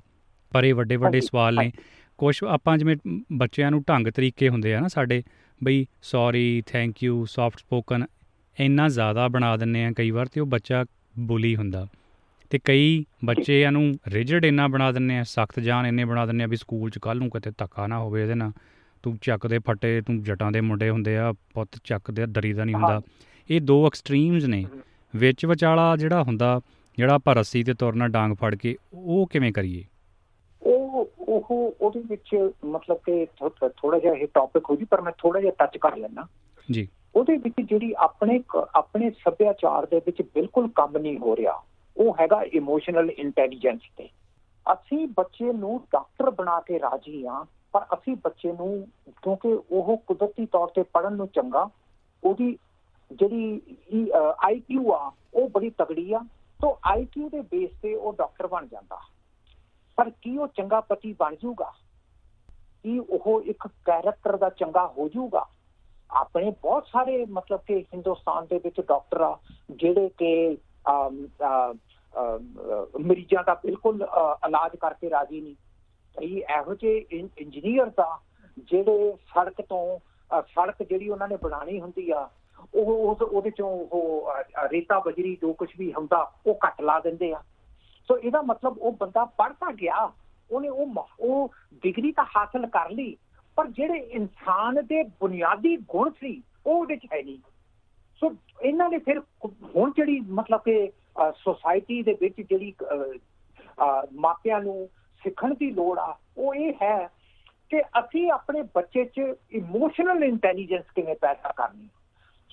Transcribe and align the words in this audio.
ਪਰ 0.50 0.64
ਇਹ 0.64 0.74
ਵੱਡੇ 0.74 0.96
ਵੱਡੇ 0.96 1.20
ਸਵਾਲ 1.20 1.54
ਨੇ। 1.54 1.72
ਕੁਝ 2.18 2.44
ਆਪਾਂ 2.44 2.78
ਜਿਵੇਂ 2.78 2.96
ਬੱਚਿਆਂ 3.32 3.70
ਨੂੰ 3.70 3.84
ਢੰਗ 3.88 4.08
ਤਰੀਕੇ 4.08 4.48
ਹੁੰਦੇ 4.48 4.74
ਆ 4.74 4.80
ਨਾ 4.80 4.88
ਸਾਡੇ 4.88 5.22
ਬਈ 5.64 5.86
sorry 6.02 6.62
thank 6.66 7.04
you 7.04 7.24
soft 7.24 7.58
spoken 7.58 8.04
ਇੰਨਾ 8.60 8.88
ਜ਼ਿਆਦਾ 8.88 9.28
ਬਣਾ 9.28 9.56
ਦਿੰਨੇ 9.56 9.84
ਆ 9.84 9.92
ਕਈ 9.92 10.10
ਵਾਰ 10.10 10.26
ਤੇ 10.26 10.40
ਉਹ 10.40 10.46
ਬੱਚਾ 10.46 10.84
ਬੁਲੀ 11.18 11.56
ਹੁੰਦਾ। 11.56 11.86
ਤੇ 12.50 12.58
ਕਈ 12.64 13.04
ਬੱਚਿਆਂ 13.24 13.72
ਨੂੰ 13.72 13.94
ਰਿਜਿਡ 14.08 14.44
ਇੰਨਾ 14.44 14.68
ਬਣਾ 14.68 14.92
ਦਿੰਨੇ 14.92 15.18
ਆ 15.18 15.22
ਸਖਤ 15.22 15.60
ਜਾਨ 15.60 15.86
ਇੰਨੇ 15.86 16.04
ਬਣਾ 16.04 16.26
ਦਿੰਨੇ 16.26 16.44
ਆ 16.44 16.46
ਵੀ 16.46 16.56
ਸਕੂਲ 16.56 16.90
'ਚ 16.90 16.98
ਕੱਲ 16.98 17.18
ਨੂੰ 17.18 17.30
ਕਿਤੇ 17.30 17.50
ਧੱਕਾ 17.58 17.86
ਨਾ 17.86 17.98
ਹੋਵੇ 17.98 18.22
ਇਹਦੇ 18.22 18.34
ਨਾਲ। 18.34 18.52
ਤੂੰ 19.02 19.18
ਚੱਕ 19.22 19.46
ਦੇ 19.46 19.58
ਫੱਟੇ 19.58 20.00
ਤੂੰ 20.00 20.22
ਜਟਾਂ 20.22 20.52
ਦੇ 20.52 20.60
ਮੁੰਡੇ 20.60 20.90
ਹੁੰਦੇ 20.90 21.16
ਆ 21.16 21.32
ਪੁੱਤ 21.32 21.80
ਚੱਕ 21.84 22.10
ਦੇ 22.10 22.26
ਦਰੀਦਾ 22.26 22.64
ਨਹੀਂ 22.64 22.74
ਹੁੰਦਾ। 22.74 23.02
ਇਹ 23.50 23.60
ਦੋ 23.60 23.86
ਐਕਸਟ੍ਰੀਮਸ 23.86 24.44
ਨੇ। 24.44 24.66
ਵਿੱਚ 25.16 25.46
ਵਿਚਾਲਾ 25.46 25.96
ਜਿਹੜਾ 25.96 26.22
ਹੁੰਦਾ 26.22 26.60
ਜਿਹੜਾ 26.96 27.14
ਆਪਾਂ 27.14 27.34
ਰੱਸੀ 27.34 27.64
ਤੇ 27.64 27.74
ਤੁਰਨਾ 27.74 28.08
ਡਾਂਗ 28.08 28.32
ਫੜ 28.32 28.54
ਕੇ 28.54 28.76
ਉਹ 28.94 29.26
ਕਿਵੇਂ 29.26 29.52
ਕਰੀਏ? 29.52 29.84
ਉਹ 30.62 31.10
ਉਹ 31.18 31.74
ਉਹਦੇ 31.80 32.02
ਵਿੱਚ 32.06 32.50
ਮਤਲਬ 32.64 32.96
ਕਿ 32.96 33.26
ਥੋੜਾ 33.76 33.98
ਜਿਹਾ 33.98 34.14
ਇਹ 34.14 34.26
ਟੌਪਿਕ 34.34 34.70
ਹੋ 34.70 34.76
ਜੀ 34.76 34.84
ਪਰ 34.84 35.00
ਮੈਂ 35.00 35.12
ਥੋੜਾ 35.18 35.40
ਜਿਹਾ 35.40 35.52
ਟੱਚ 35.58 35.78
ਕਰ 35.78 35.96
ਲੈਣਾ 35.96 36.26
ਜੀ। 36.72 36.88
ਉਹਦੇ 37.14 37.36
ਵਿੱਚ 37.36 37.54
ਜਿਹੜੀ 37.60 37.94
ਆਪਣੇ 37.98 38.40
ਆਪਣੇ 38.74 39.10
ਸੱਭਿਆਚਾਰ 39.10 39.86
ਦੇ 39.86 39.98
ਵਿੱਚ 39.98 40.22
ਬਿਲਕੁਲ 40.22 40.68
ਕੰਮ 40.74 40.98
ਨਹੀਂ 40.98 41.18
ਹੋ 41.18 41.36
ਰਿਹਾ 41.36 41.62
ਉਹ 41.96 42.16
ਹੈਗਾ 42.20 42.42
ਇਮੋਸ਼ਨਲ 42.42 43.10
ਇੰਟੈਲੀਜੈਂਸ 43.10 43.80
ਤੇ। 43.96 44.08
ਅਸੀਂ 44.72 45.08
ਬੱਚੇ 45.16 45.52
ਨੂੰ 45.52 45.80
ਡਾਕਟਰ 45.92 46.30
ਬਣਾ 46.30 46.60
ਕੇ 46.60 46.78
ਰਾਜੀ 46.78 47.24
ਆ 47.26 47.46
ਪਰ 47.72 47.86
ਅਸੀਂ 47.94 48.16
ਬੱਚੇ 48.24 48.52
ਨੂੰ 48.52 48.88
ਕਿਉਂਕਿ 49.08 49.58
ਉਹ 49.70 49.96
ਕੁਦਰਤੀ 50.06 50.46
ਤੌਰ 50.46 50.68
ਤੇ 50.68 50.82
ਪੜਨ 50.82 51.16
ਨੂੰ 51.16 51.26
ਚੰਗਾ 51.26 51.68
ਉਹਦੀ 52.24 52.58
ਜਿਹੜੀ 53.10 53.60
ਆਈਕਿਊ 54.44 54.92
ਆ, 54.92 55.10
ਉਹ 55.34 55.48
ਬੜੀ 55.48 55.70
ਤਗੜੀ 55.78 56.12
ਆ, 56.12 56.20
ਤੋਂ 56.60 56.74
ਆਈਕਿਊ 56.86 57.28
ਦੇ 57.28 57.40
ਬੇਸ 57.50 57.70
ਤੇ 57.82 57.94
ਉਹ 57.94 58.12
ਡਾਕਟਰ 58.18 58.46
ਬਣ 58.46 58.66
ਜਾਂਦਾ। 58.66 59.00
ਪਰ 59.98 60.10
ਕੀ 60.22 60.36
ਉਹ 60.36 60.48
ਚੰਗਾ 60.56 60.80
ਪਤੀ 60.82 61.12
ਬਣ 61.18 61.34
ਜਾਊਗਾ 61.42 61.72
ਕੀ 62.84 62.98
ਉਹ 62.98 63.42
ਇੱਕ 63.42 63.66
ਕੈਰੈਕਟਰ 63.84 64.36
ਦਾ 64.36 64.48
ਚੰਗਾ 64.50 64.86
ਹੋ 64.88 65.08
ਜਾਊਗਾ 65.08 65.44
ਆਪਣੇ 66.10 66.50
ਬਹੁਤ 66.62 66.86
ਸਾਰੇ 66.86 67.24
ਮਤਲਬ 67.26 67.60
ਕਿ 67.66 67.78
ਹਿੰਦੁਸਤਾਨ 67.84 68.46
ਦੇ 68.46 68.58
ਵਿੱਚ 68.64 68.80
ਡਾਕਟਰ 68.80 69.20
ਆ, 69.20 69.36
ਜਿਹੜੇ 69.70 70.08
ਕਿ 70.18 70.56
ਮਰੀਜ਼ਾਂ 73.00 73.42
ਦਾ 73.44 73.54
ਬਿਲਕੁਲ 73.64 74.02
ਇਲਾਜ 74.46 74.76
ਕਰਕੇ 74.76 75.10
ਰਾਜੀ 75.10 75.40
ਨਹੀਂ। 75.40 75.54
ਕਈ 76.16 76.38
ਇਹੋ 76.38 76.74
ਜਿਹੇ 76.74 77.22
ਇੰਜੀਨੀਅਰਸ 77.38 77.98
ਆ, 78.00 78.18
ਜਿਹੜੇ 78.58 79.12
ਸੜਕ 79.28 79.60
ਤੋਂ 79.60 79.98
ਸੜਕ 80.48 80.82
ਜਿਹੜੀ 80.82 81.08
ਉਹਨਾਂ 81.08 81.28
ਨੇ 81.28 81.36
ਬਣਾਣੀ 81.36 81.80
ਹੁੰਦੀ 81.80 82.10
ਆ 82.10 82.28
ਉਹ 82.74 83.10
ਉਸ 83.10 83.22
ਉਹਦੇ 83.22 83.50
ਚੋਂ 83.50 83.68
ਉਹ 83.68 84.32
ਰੇਤਾ 84.70 84.98
ਬਜਰੀ 85.00 85.36
ਜੋ 85.40 85.52
ਕੁਝ 85.52 85.68
ਵੀ 85.78 85.92
ਹੁੰਦਾ, 85.92 86.30
ਉਹ 86.46 86.54
ਕੱਟ 86.54 86.80
ਲਾ 86.82 86.98
ਦਿੰਦੇ 87.00 87.32
ਆ। 87.32 87.42
ਸੋ 88.08 88.18
ਇਹਦਾ 88.18 88.42
ਮਤਲਬ 88.42 88.78
ਉਹ 88.78 88.92
ਬੰਦਾ 88.92 89.24
ਪੜ੍ਹਤਾ 89.38 89.70
ਗਿਆ, 89.72 90.10
ਉਹਨੇ 90.50 90.68
ਉਹ 90.68 91.06
ਉਹ 91.20 91.52
ਡਿਗਰੀ 91.82 92.12
ਤਾਂ 92.12 92.24
ਹਾਸਲ 92.36 92.66
ਕਰ 92.68 92.90
ਲਈ, 92.90 93.16
ਪਰ 93.56 93.66
ਜਿਹੜੇ 93.68 93.98
ਇਨਸਾਨ 93.98 94.84
ਦੇ 94.86 95.02
ਬੁਨਿਆਦੀ 95.20 95.76
ਗੁਣ 95.88 96.10
ਸੀ, 96.10 96.42
ਉਹ 96.66 96.74
ਉਹਦੇ 96.74 96.96
ਚ 96.96 97.06
ਹੈ 97.12 97.22
ਨਹੀਂ। 97.22 97.38
ਸੋ 98.22 98.30
ਇਹਨਾਂ 98.62 98.88
ਨੇ 98.90 98.98
ਫਿਰ 98.98 99.20
ਹੁਣ 99.76 99.92
ਜਿਹੜੀ 99.96 100.20
ਮਤਲਬ 100.30 100.60
ਕਿ 100.60 100.90
ਸੋਸਾਇਟੀ 101.36 102.02
ਦੇ 102.02 102.16
ਵਿੱਚ 102.20 102.40
ਜਿਹੜੀ 102.40 102.72
ਮਾਪਿਆਂ 104.12 104.60
ਨੂੰ 104.60 104.88
ਸਿੱਖਣ 105.22 105.54
ਦੀ 105.54 105.70
ਲੋੜ 105.70 105.98
ਆ, 105.98 106.16
ਉਹ 106.38 106.54
ਇਹ 106.54 106.72
ਹੈ 106.82 107.08
ਕਿ 107.70 107.80
ਅਸੀਂ 108.00 108.30
ਆਪਣੇ 108.32 108.62
ਬੱਚੇ 108.74 109.04
'ਚ 109.06 109.20
ਇਮੋਸ਼ਨਲ 109.52 110.24
ਇੰਟੈਲੀਜੈਂਸ 110.24 110.90
ਕਿਵੇਂ 110.94 111.14
ਪੈਦਾ 111.14 111.52
ਕਰਨੀ। 111.52 111.88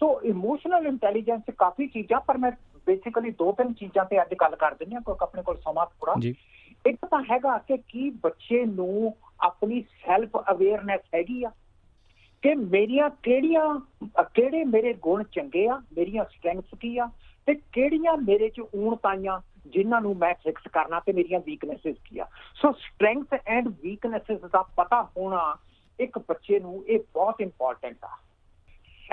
ਸੋ 0.01 0.21
ਇਮੋਸ਼ਨਲ 0.21 0.87
ਇੰਟੈਲੀਜੈਂਸ 0.87 1.41
ਕਾਫੀ 1.57 1.87
ਚੀਜ਼ਾਂ 1.87 2.19
ਪਰ 2.19 2.37
ਮੈਂ 2.37 2.51
ਬੇਸਿਕਲੀ 2.87 3.31
ਦੋ 3.31 3.51
ਤਿੰਨ 3.51 3.73
ਚੀਜ਼ਾਂ 3.73 4.05
ਤੇ 4.05 4.21
ਅੱਜ 4.21 4.33
ਗੱਲ 4.41 4.55
ਕਰ 4.55 4.73
ਦਿੰਦੇ 4.73 4.95
ਆ 4.95 4.99
ਕਿਉਂਕਿ 4.99 5.23
ਆਪਣੇ 5.23 5.41
ਕੋਲ 5.41 5.57
ਸਮਾਂ 5.57 5.85
ਥੋੜਾ 5.85 6.13
ਜੀ। 6.19 6.35
ਇੱਕ 6.85 6.97
ਤਾਂ 7.05 7.23
ਹੈਗਾ 7.31 7.57
ਕਿ 7.57 7.77
ਕੀ 7.77 8.09
ਬੱਚੇ 8.09 8.65
ਨੂੰ 8.65 9.15
ਆਪਣੀ 9.39 9.81
ਸੈਲਫ 9.81 10.37
ਅਵੇਅਰਨੈਸ 10.51 11.01
ਹੈਗੀ 11.15 11.43
ਆ 11.43 11.51
ਕਿ 12.43 12.55
ਮੇਰੀਆਂ 12.55 13.09
ਕਿਹੜੀਆਂ 13.23 13.79
ਕਿਹੜੇ 14.23 14.63
ਮੇਰੇ 14.63 14.93
ਗੁਣ 14.93 15.23
ਚੰਗੇ 15.23 15.67
ਆ 15.67 15.75
ਮੇਰੀਆਂ 15.97 16.25
ਸਟਰੈਂਗਥਸ 16.25 16.79
ਕੀ 16.79 16.97
ਆ 16.97 17.09
ਤੇ 17.47 17.53
ਕਿਹੜੀਆਂ 17.53 18.17
ਮੇਰੇ 18.17 18.49
'ਚ 18.49 18.61
ਊਣਤਾਈਆਂ 18.75 19.39
ਜਿਨ੍ਹਾਂ 19.67 20.01
ਨੂੰ 20.01 20.17
ਮੈਂ 20.17 20.33
ਫਿਕਸ 20.33 20.61
ਕਰਨਾ 20.73 20.99
ਤੇ 20.99 21.13
ਮੇਰੀਆਂ 21.13 21.39
ਵੀਕਨੈਸਸ 21.39 21.95
ਕੀ 22.03 22.19
ਆ। 22.19 22.25
ਸੋ 22.55 22.71
ਸਟਰੈਂਗਥ 22.71 23.33
ਐਂਡ 23.47 23.67
ਵੀਕਨੈਸਸ 23.67 24.39
ਦਾ 24.51 24.61
ਪਤਾ 24.61 25.03
ਹੋਣਾ 25.03 25.55
ਇੱਕ 25.99 26.19
ਬੱਚੇ 26.19 26.59
ਨੂੰ 26.59 26.83
ਇਹ 26.87 26.99
ਬਹੁਤ 27.13 27.41
ਇੰਪੋਰਟੈਂਟ 27.41 27.97
ਆ। 28.05 28.17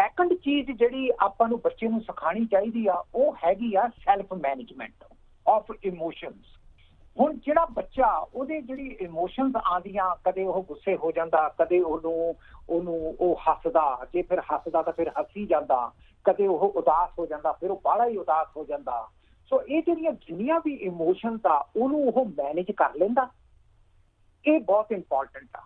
ਸੈਕੰਡ 0.00 0.34
ਚੀਜ਼ 0.34 0.70
ਜਿਹੜੀ 0.70 1.11
ਆਪਾਂ 1.20 1.48
ਨੂੰ 1.48 1.61
ਬੱਚੇ 1.61 1.88
ਨੂੰ 1.88 2.00
ਸਿਖਾਣੀ 2.00 2.44
ਚਾਹੀਦੀ 2.44 2.87
ਆ, 2.87 3.04
ਉਹ 3.14 3.37
ਹੈਗੀ 3.44 3.74
ਆ 3.74 3.88
ਸੈਲਫ 3.88 4.32
ਮੈਨੇਜਮੈਂਟ 4.32 5.04
ਆਫ 5.48 5.72
ਇਮੋਸ਼ਨਸ 5.84 6.58
ਹੁਣ 7.20 7.34
ਜਿਹੜਾ 7.34 7.64
ਬੱਚਾ, 7.64 8.16
ਉਹਦੇ 8.34 8.61
ਜਿਹੜੀ 8.61 8.96
ਇਮੋਸ਼ਨਸ 9.00 9.52
ਆਂਦੀਆਂ 9.56 10.16
ਕਦੇ 10.24 10.44
ਉਹ 10.44 10.62
ਗੁੱਸੇ 10.62 10.96
ਹੋ 10.96 11.12
ਜਾਂਦਾ, 11.12 11.48
ਕਦੇ 11.48 11.80
ਉਹਨੂੰ 11.80 12.34
ਉਹਨੂੰ 12.68 13.16
ਉਹ 13.20 13.40
ਹੱਸਦਾ, 13.49 14.07
ਜੇ 14.12 14.22
ਫਿਰ 14.22 14.40
ਹੱਸਦਾ 14.40 14.82
ਤਾਂ 14.82 14.92
ਫਿਰ 14.92 15.09
ਹੱਸੀ 15.20 15.46
ਜਾਂਦਾ, 15.46 15.92
ਕਦੇ 16.24 16.46
ਉਹ 16.46 16.59
ਉਦਾਸ 16.59 17.11
ਹੋ 17.18 17.26
ਜਾਂਦਾ, 17.26 17.53
ਫਿਰ 17.53 17.70
ਉਹ 17.70 17.80
ਬਾਹਲਾ 17.84 18.07
ਹੀ 18.07 18.16
ਉਦਾਸ 18.16 18.46
ਹੋ 18.57 18.64
ਜਾਂਦਾ। 18.64 19.09
ਸੋ 19.51 19.62
ਇਹ 19.62 19.82
ਜਿਹੜੀਆਂ 19.82 20.12
ਜਿੰਨੀਆਂ 20.12 20.61
ਵੀ 20.64 20.74
ਇਮੋਸ਼ਨਸ 20.74 21.40
ਆ, 21.46 21.66
ਉਹਨੂੰ 21.76 22.09
ਉਹ 22.09 22.24
ਮੈਨੇਜ 22.26 22.70
ਕਰ 22.70 22.94
ਲੈਂਦਾ। 22.94 23.30
ਇਹ 24.46 24.61
ਬਹੁਤ 24.61 24.92
ਇੰਪੋਰਟੈਂਟ 24.92 25.49
ਆ। 25.57 25.62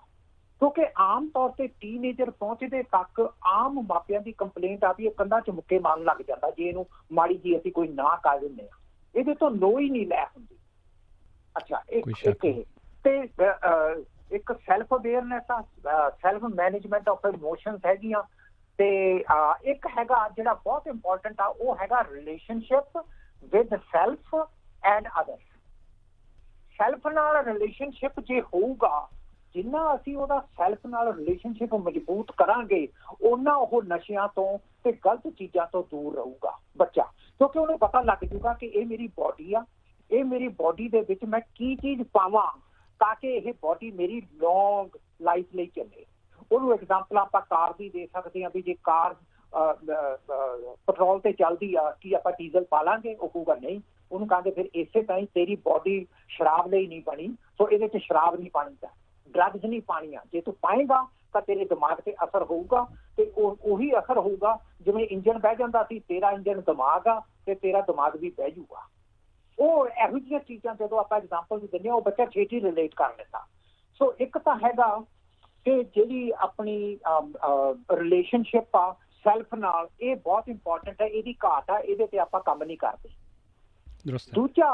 ਕਿਉਂਕਿ 0.63 0.85
ਆਮ 0.97 1.29
ਤੌਰ 1.29 1.49
ਤੇ 1.51 1.67
ਟੀਨੇਜਰ 1.81 2.31
ਪਹੁੰਚਦੇ 2.31 2.83
ਤੱਕ 2.83 3.21
ਆਮ 3.45 3.81
ਮਾਪਿਆਂ 3.89 4.21
ਦੀ 4.21 4.33
ਕੰਪਲੇਂਟ 4.33 4.85
ਆਦੀ 4.85 5.07
ਹੈ 5.07 5.11
ਕੰਧਾਂ 5.17 5.41
'ਚ 5.41 5.51
ਮੁੱਕੇ 5.51 5.79
ਮਾਰਨ 5.79 6.05
ਲੱਗ 6.05 6.21
ਜਾਂਦਾ 6.29 6.51
ਜੇ 6.51 6.69
ਇਹਨੂੰ 6.69 6.87
ਮਾੜੀ 7.13 7.37
ਜੀ 7.39 7.57
ਅਸੀਂ 7.57 7.73
ਕੋਈ 7.73 7.89
ਨਾ 7.89 8.15
ਕਰ 8.23 8.39
ਦਿੰਦੇ 8.39 8.63
ਆ 8.63 8.77
ਇਹਦੇ 9.15 9.35
ਤੋਂ 9.35 9.51
ਨੋ 9.51 9.79
ਹੀ 9.79 9.89
ਨਹੀਂ 9.91 10.07
ਲੈ 10.07 10.25
ਹੁੰਦੀ। 10.25 10.57
ਅੱਛਾ 11.57 11.83
ਇੱਕ 11.89 12.09
ਇੱਕ 12.27 12.47
ਤੇ 13.05 13.17
ਇੱਕ 14.37 14.53
ਸੈਲਫ 14.67 14.95
ਅਵੇਅਰਨੈਸ 14.95 15.51
ਆ 15.51 15.61
ਸੈਲਫ 16.23 16.45
ਮੈਨੇਜਮੈਂਟ 16.55 17.09
ਆਫ 17.09 17.27
ਇਮੋਸ਼ਨਸ 17.27 17.87
ਹੈਗੀਆਂ। 17.87 18.23
ਤੇ 18.79 18.89
ਇੱਕ 19.65 19.87
ਹੈਗਾ 19.99 20.29
ਜਿਹੜਾ 20.29 20.55
ਬਹੁਤ 20.55 20.87
ਇੰਪੋਰਟੈਂਟ 20.87 21.41
ਆ 21.41 21.47
ਉਹ 21.47 21.77
ਹੈਗਾ 21.81 22.03
relationship 22.03 22.99
with 23.53 23.75
self 23.93 24.35
and 24.83 25.09
others 25.21 25.41
self 26.79 27.07
ਨਾਲ 27.07 27.37
ਰਿਲੇਸ਼ਨਸ਼ਿਪ 27.45 28.21
ਜੇ 28.21 28.41
ਹੋਊਗਾ 28.41 29.09
ਜਿੰਨਾ 29.55 29.95
ਅਸੀਂ 29.95 30.17
ਉਹਦਾ 30.17 30.39
ਸੈਲਫ 30.59 30.87
ਨਾਲ 30.87 31.13
ਰਿਲੇਸ਼ਨਸ਼ਿਪ 31.17 31.75
ਮਜ਼ਬੂਤ 31.77 32.31
ਕਰਾਂਗੇ 32.37 32.87
ਉਹਨਾਂ 33.23 33.55
ਉਹ 33.55 33.83
ਨਸ਼ਿਆਂ 33.83 34.29
ਤੋਂ 34.29 34.59
ਤੇ 34.85 34.93
ਗਲਤ 35.07 35.29
ਚੀਜ਼ਾਂ 35.29 35.67
ਤੋਂ 35.73 35.83
ਦੂਰ 35.91 36.15
ਰਹੂਗਾ 36.17 36.57
ਬੱਚਾ। 36.77 37.03
ਕਿਉਂਕਿ 37.41 37.59
ਉਹਨੂੰ 37.59 37.79
ਪਤਾ 37.79 38.01
ਲੱਗ 38.01 38.25
ਜੂਗਾ 38.25 38.53
ਕਿ 38.53 38.67
ਇਹ 38.67 38.87
ਮੇਰੀ 38.87 39.07
ਬਾਡੀ 39.19 39.55
ਆ, 39.55 39.65
ਇਹ 40.11 40.25
ਮੇਰੀ 40.25 40.49
ਬਾਡੀ 40.49 40.89
ਦੇ 40.89 41.01
ਵਿੱਚ 41.01 41.25
ਮੈਂ 41.25 41.41
ਕੀ 41.55 41.75
ਚੀਜ਼ 41.77 42.03
ਪਾਵਾਂ 42.13 42.47
ਤਾਂ 43.01 43.15
ਕਿ 43.15 43.35
ਇਹ 43.37 43.53
ਬਾਡੀ 43.63 43.91
ਮੇਰੀ 43.91 44.21
ਲੌਂਗ 44.35 44.97
ਲਾਈਫ 45.23 45.55
ਲਈ 45.55 45.67
ਚੱਲੇ। 45.67 46.05
ਉਹਨੂੰ 46.53 46.73
ਐਗਜ਼ਾਮਪਲ 46.73 47.19
ਆਪਾਂ 47.19 47.41
ਕਾਰ 47.41 47.73
ਦੀ 47.79 47.89
ਦੇ 47.89 48.07
ਸਕਦੇ 48.07 48.43
ਹਾਂ 48.43 48.51
ਵੀ 48.55 48.63
ਜੇ 48.63 48.75
ਕਾਰ 48.85 49.15
ਪੈਟਰੋਲ 50.87 51.21
ਤੇ 51.21 51.33
ਚੱਲਦੀ 51.33 51.75
ਆ, 51.75 51.91
ਕੀ 52.01 52.13
ਆਪਾਂ 52.13 52.33
ਡੀਜ਼ਲ 52.33 52.65
ਪਾ 52.65 52.83
ਲਾਂਗੇ, 52.83 53.15
ਉਹ 53.15 53.29
ਕਹੂਗਾ 53.29 53.55
ਨਹੀਂ। 53.55 53.81
ਉਹਨੂੰ 54.13 54.29
ਕਹਿੰਦੇ 54.29 54.51
ਫਿਰ 54.51 54.69
ਇਸੇ 54.75 55.03
ਤਰ੍ਹਾਂ 55.03 55.19
ਹੀ 55.19 55.27
ਤੇਰੀ 55.35 55.57
ਬਾਡੀ 55.57 56.07
ਸ਼ਰਾਬ 56.29 56.67
ਲਈ 56.67 56.87
ਨਹੀਂ 56.87 57.03
ਬਣੀ, 57.07 57.29
ਸੋ 57.59 57.69
ਇਹਦੇ 57.69 57.89
'ਚ 57.89 57.97
ਸ਼ਰਾਬ 57.97 58.39
ਨਹੀਂ 58.39 58.51
ਪਾਣੀ 58.51 58.75
ਚਾਹੀਦੀ। 58.75 59.01
ਡਰੱਗਸ 59.35 59.65
ਨਹੀਂ 59.65 59.81
ਪਾਣੀਆਂ। 59.87 60.21
ਜੇ 60.33 60.41
ਤੂੰ 60.41 60.55
ਪਾਏਗਾ 60.63 61.03
ਤਾਂ 61.35 61.41
ਤੇਰੇ 61.43 61.65
ਦਿਮਾਗ 61.65 62.01
ਤੇ 62.05 62.15
ਅਸਰ 62.25 62.43
ਹੋਊਗਾ 62.43 62.87
ਤੇ 63.17 63.31
ਉਹ 63.37 63.79
ਅਸਰ 63.99 64.19
ਹੋਊਗਾ। 64.19 64.59
ਜਿਵੇਂ 64.81 65.07
ਇੰਜਨ 65.07 65.39
ਬਹਿ 65.39 65.57
ਜਾਂਦਾ 65.57 65.83
ਸੀ 65.83 65.99
ਤੇਰਾ 66.09 66.31
ਇੰਜਨ 66.31 66.61
ਦਿਮਾਗ 66.67 67.07
ਆ 67.09 67.21
ਤੇ 67.47 67.55
ਤੇਰਾ 67.57 67.81
ਦਿਮਾਗ 67.87 68.17
ਵੀ 68.17 68.31
ਬਹਿ 68.31 68.51
ਜਾਊਗਾ 68.51 68.87
ਉਹ 69.59 69.87
ਇਹੋ 69.87 70.19
ਜਿਹੀਆਂ 70.19 70.41
ਚੀਜ਼ਾਂ 70.41 70.75
ਜਦੋਂ 70.75 70.99
ਆਪਾਂ 70.99 71.19
ਐਗਜ਼ਾਮਪਲ 71.19 71.61
ਦਿੰਦੇ 71.63 71.89
ਆ 71.89 71.95
ਉਹ 71.95 72.01
ਬੱਚਾ 72.03 72.27
ਛੇਤੀ 72.27 72.61
ਰਿਲੇਟ 72.61 72.95
ਕਰ 72.95 73.15
ਲੈਂਦਾ। 73.19 73.45
ਸੋ 74.01 74.13
ਇੱਕ 74.21 74.39
ਤਾਂ 74.39 74.57
ਹੈਗਾ 74.57 74.89
ਕਿ 75.67 75.83
ਜਿਹੜੀ 75.87 76.31
ਆਪਣੀ 76.39 76.77
ਰਿਲੇਸ਼ਨਸ਼ਿਪ 77.93 78.77
ਆ 78.77 78.91
ਸੈਲਫ 79.25 79.55
ਨਾਲ 79.55 79.89
ਇਹ 80.01 80.17
ਬਹੁਤ 80.17 80.49
ਇੰਪੋਰਟੈਂਟ 80.49 81.03
ਹੈ 81.03 81.07
ਇਹਦੀ 81.07 81.35
ਘਾਟ 81.45 81.71
ਆ 81.71 81.79
ਇਹਦੇ 81.79 82.07
ਤੇ 82.07 82.19
ਆਪਾਂ 82.19 82.41
ਕੰਮ 82.41 82.63
ਨਹੀਂ 82.63 82.77
ਕਰਦੇ। 82.77 83.09
ਦਰਸਤ 84.07 84.35
ਦੂਜਾ 84.35 84.71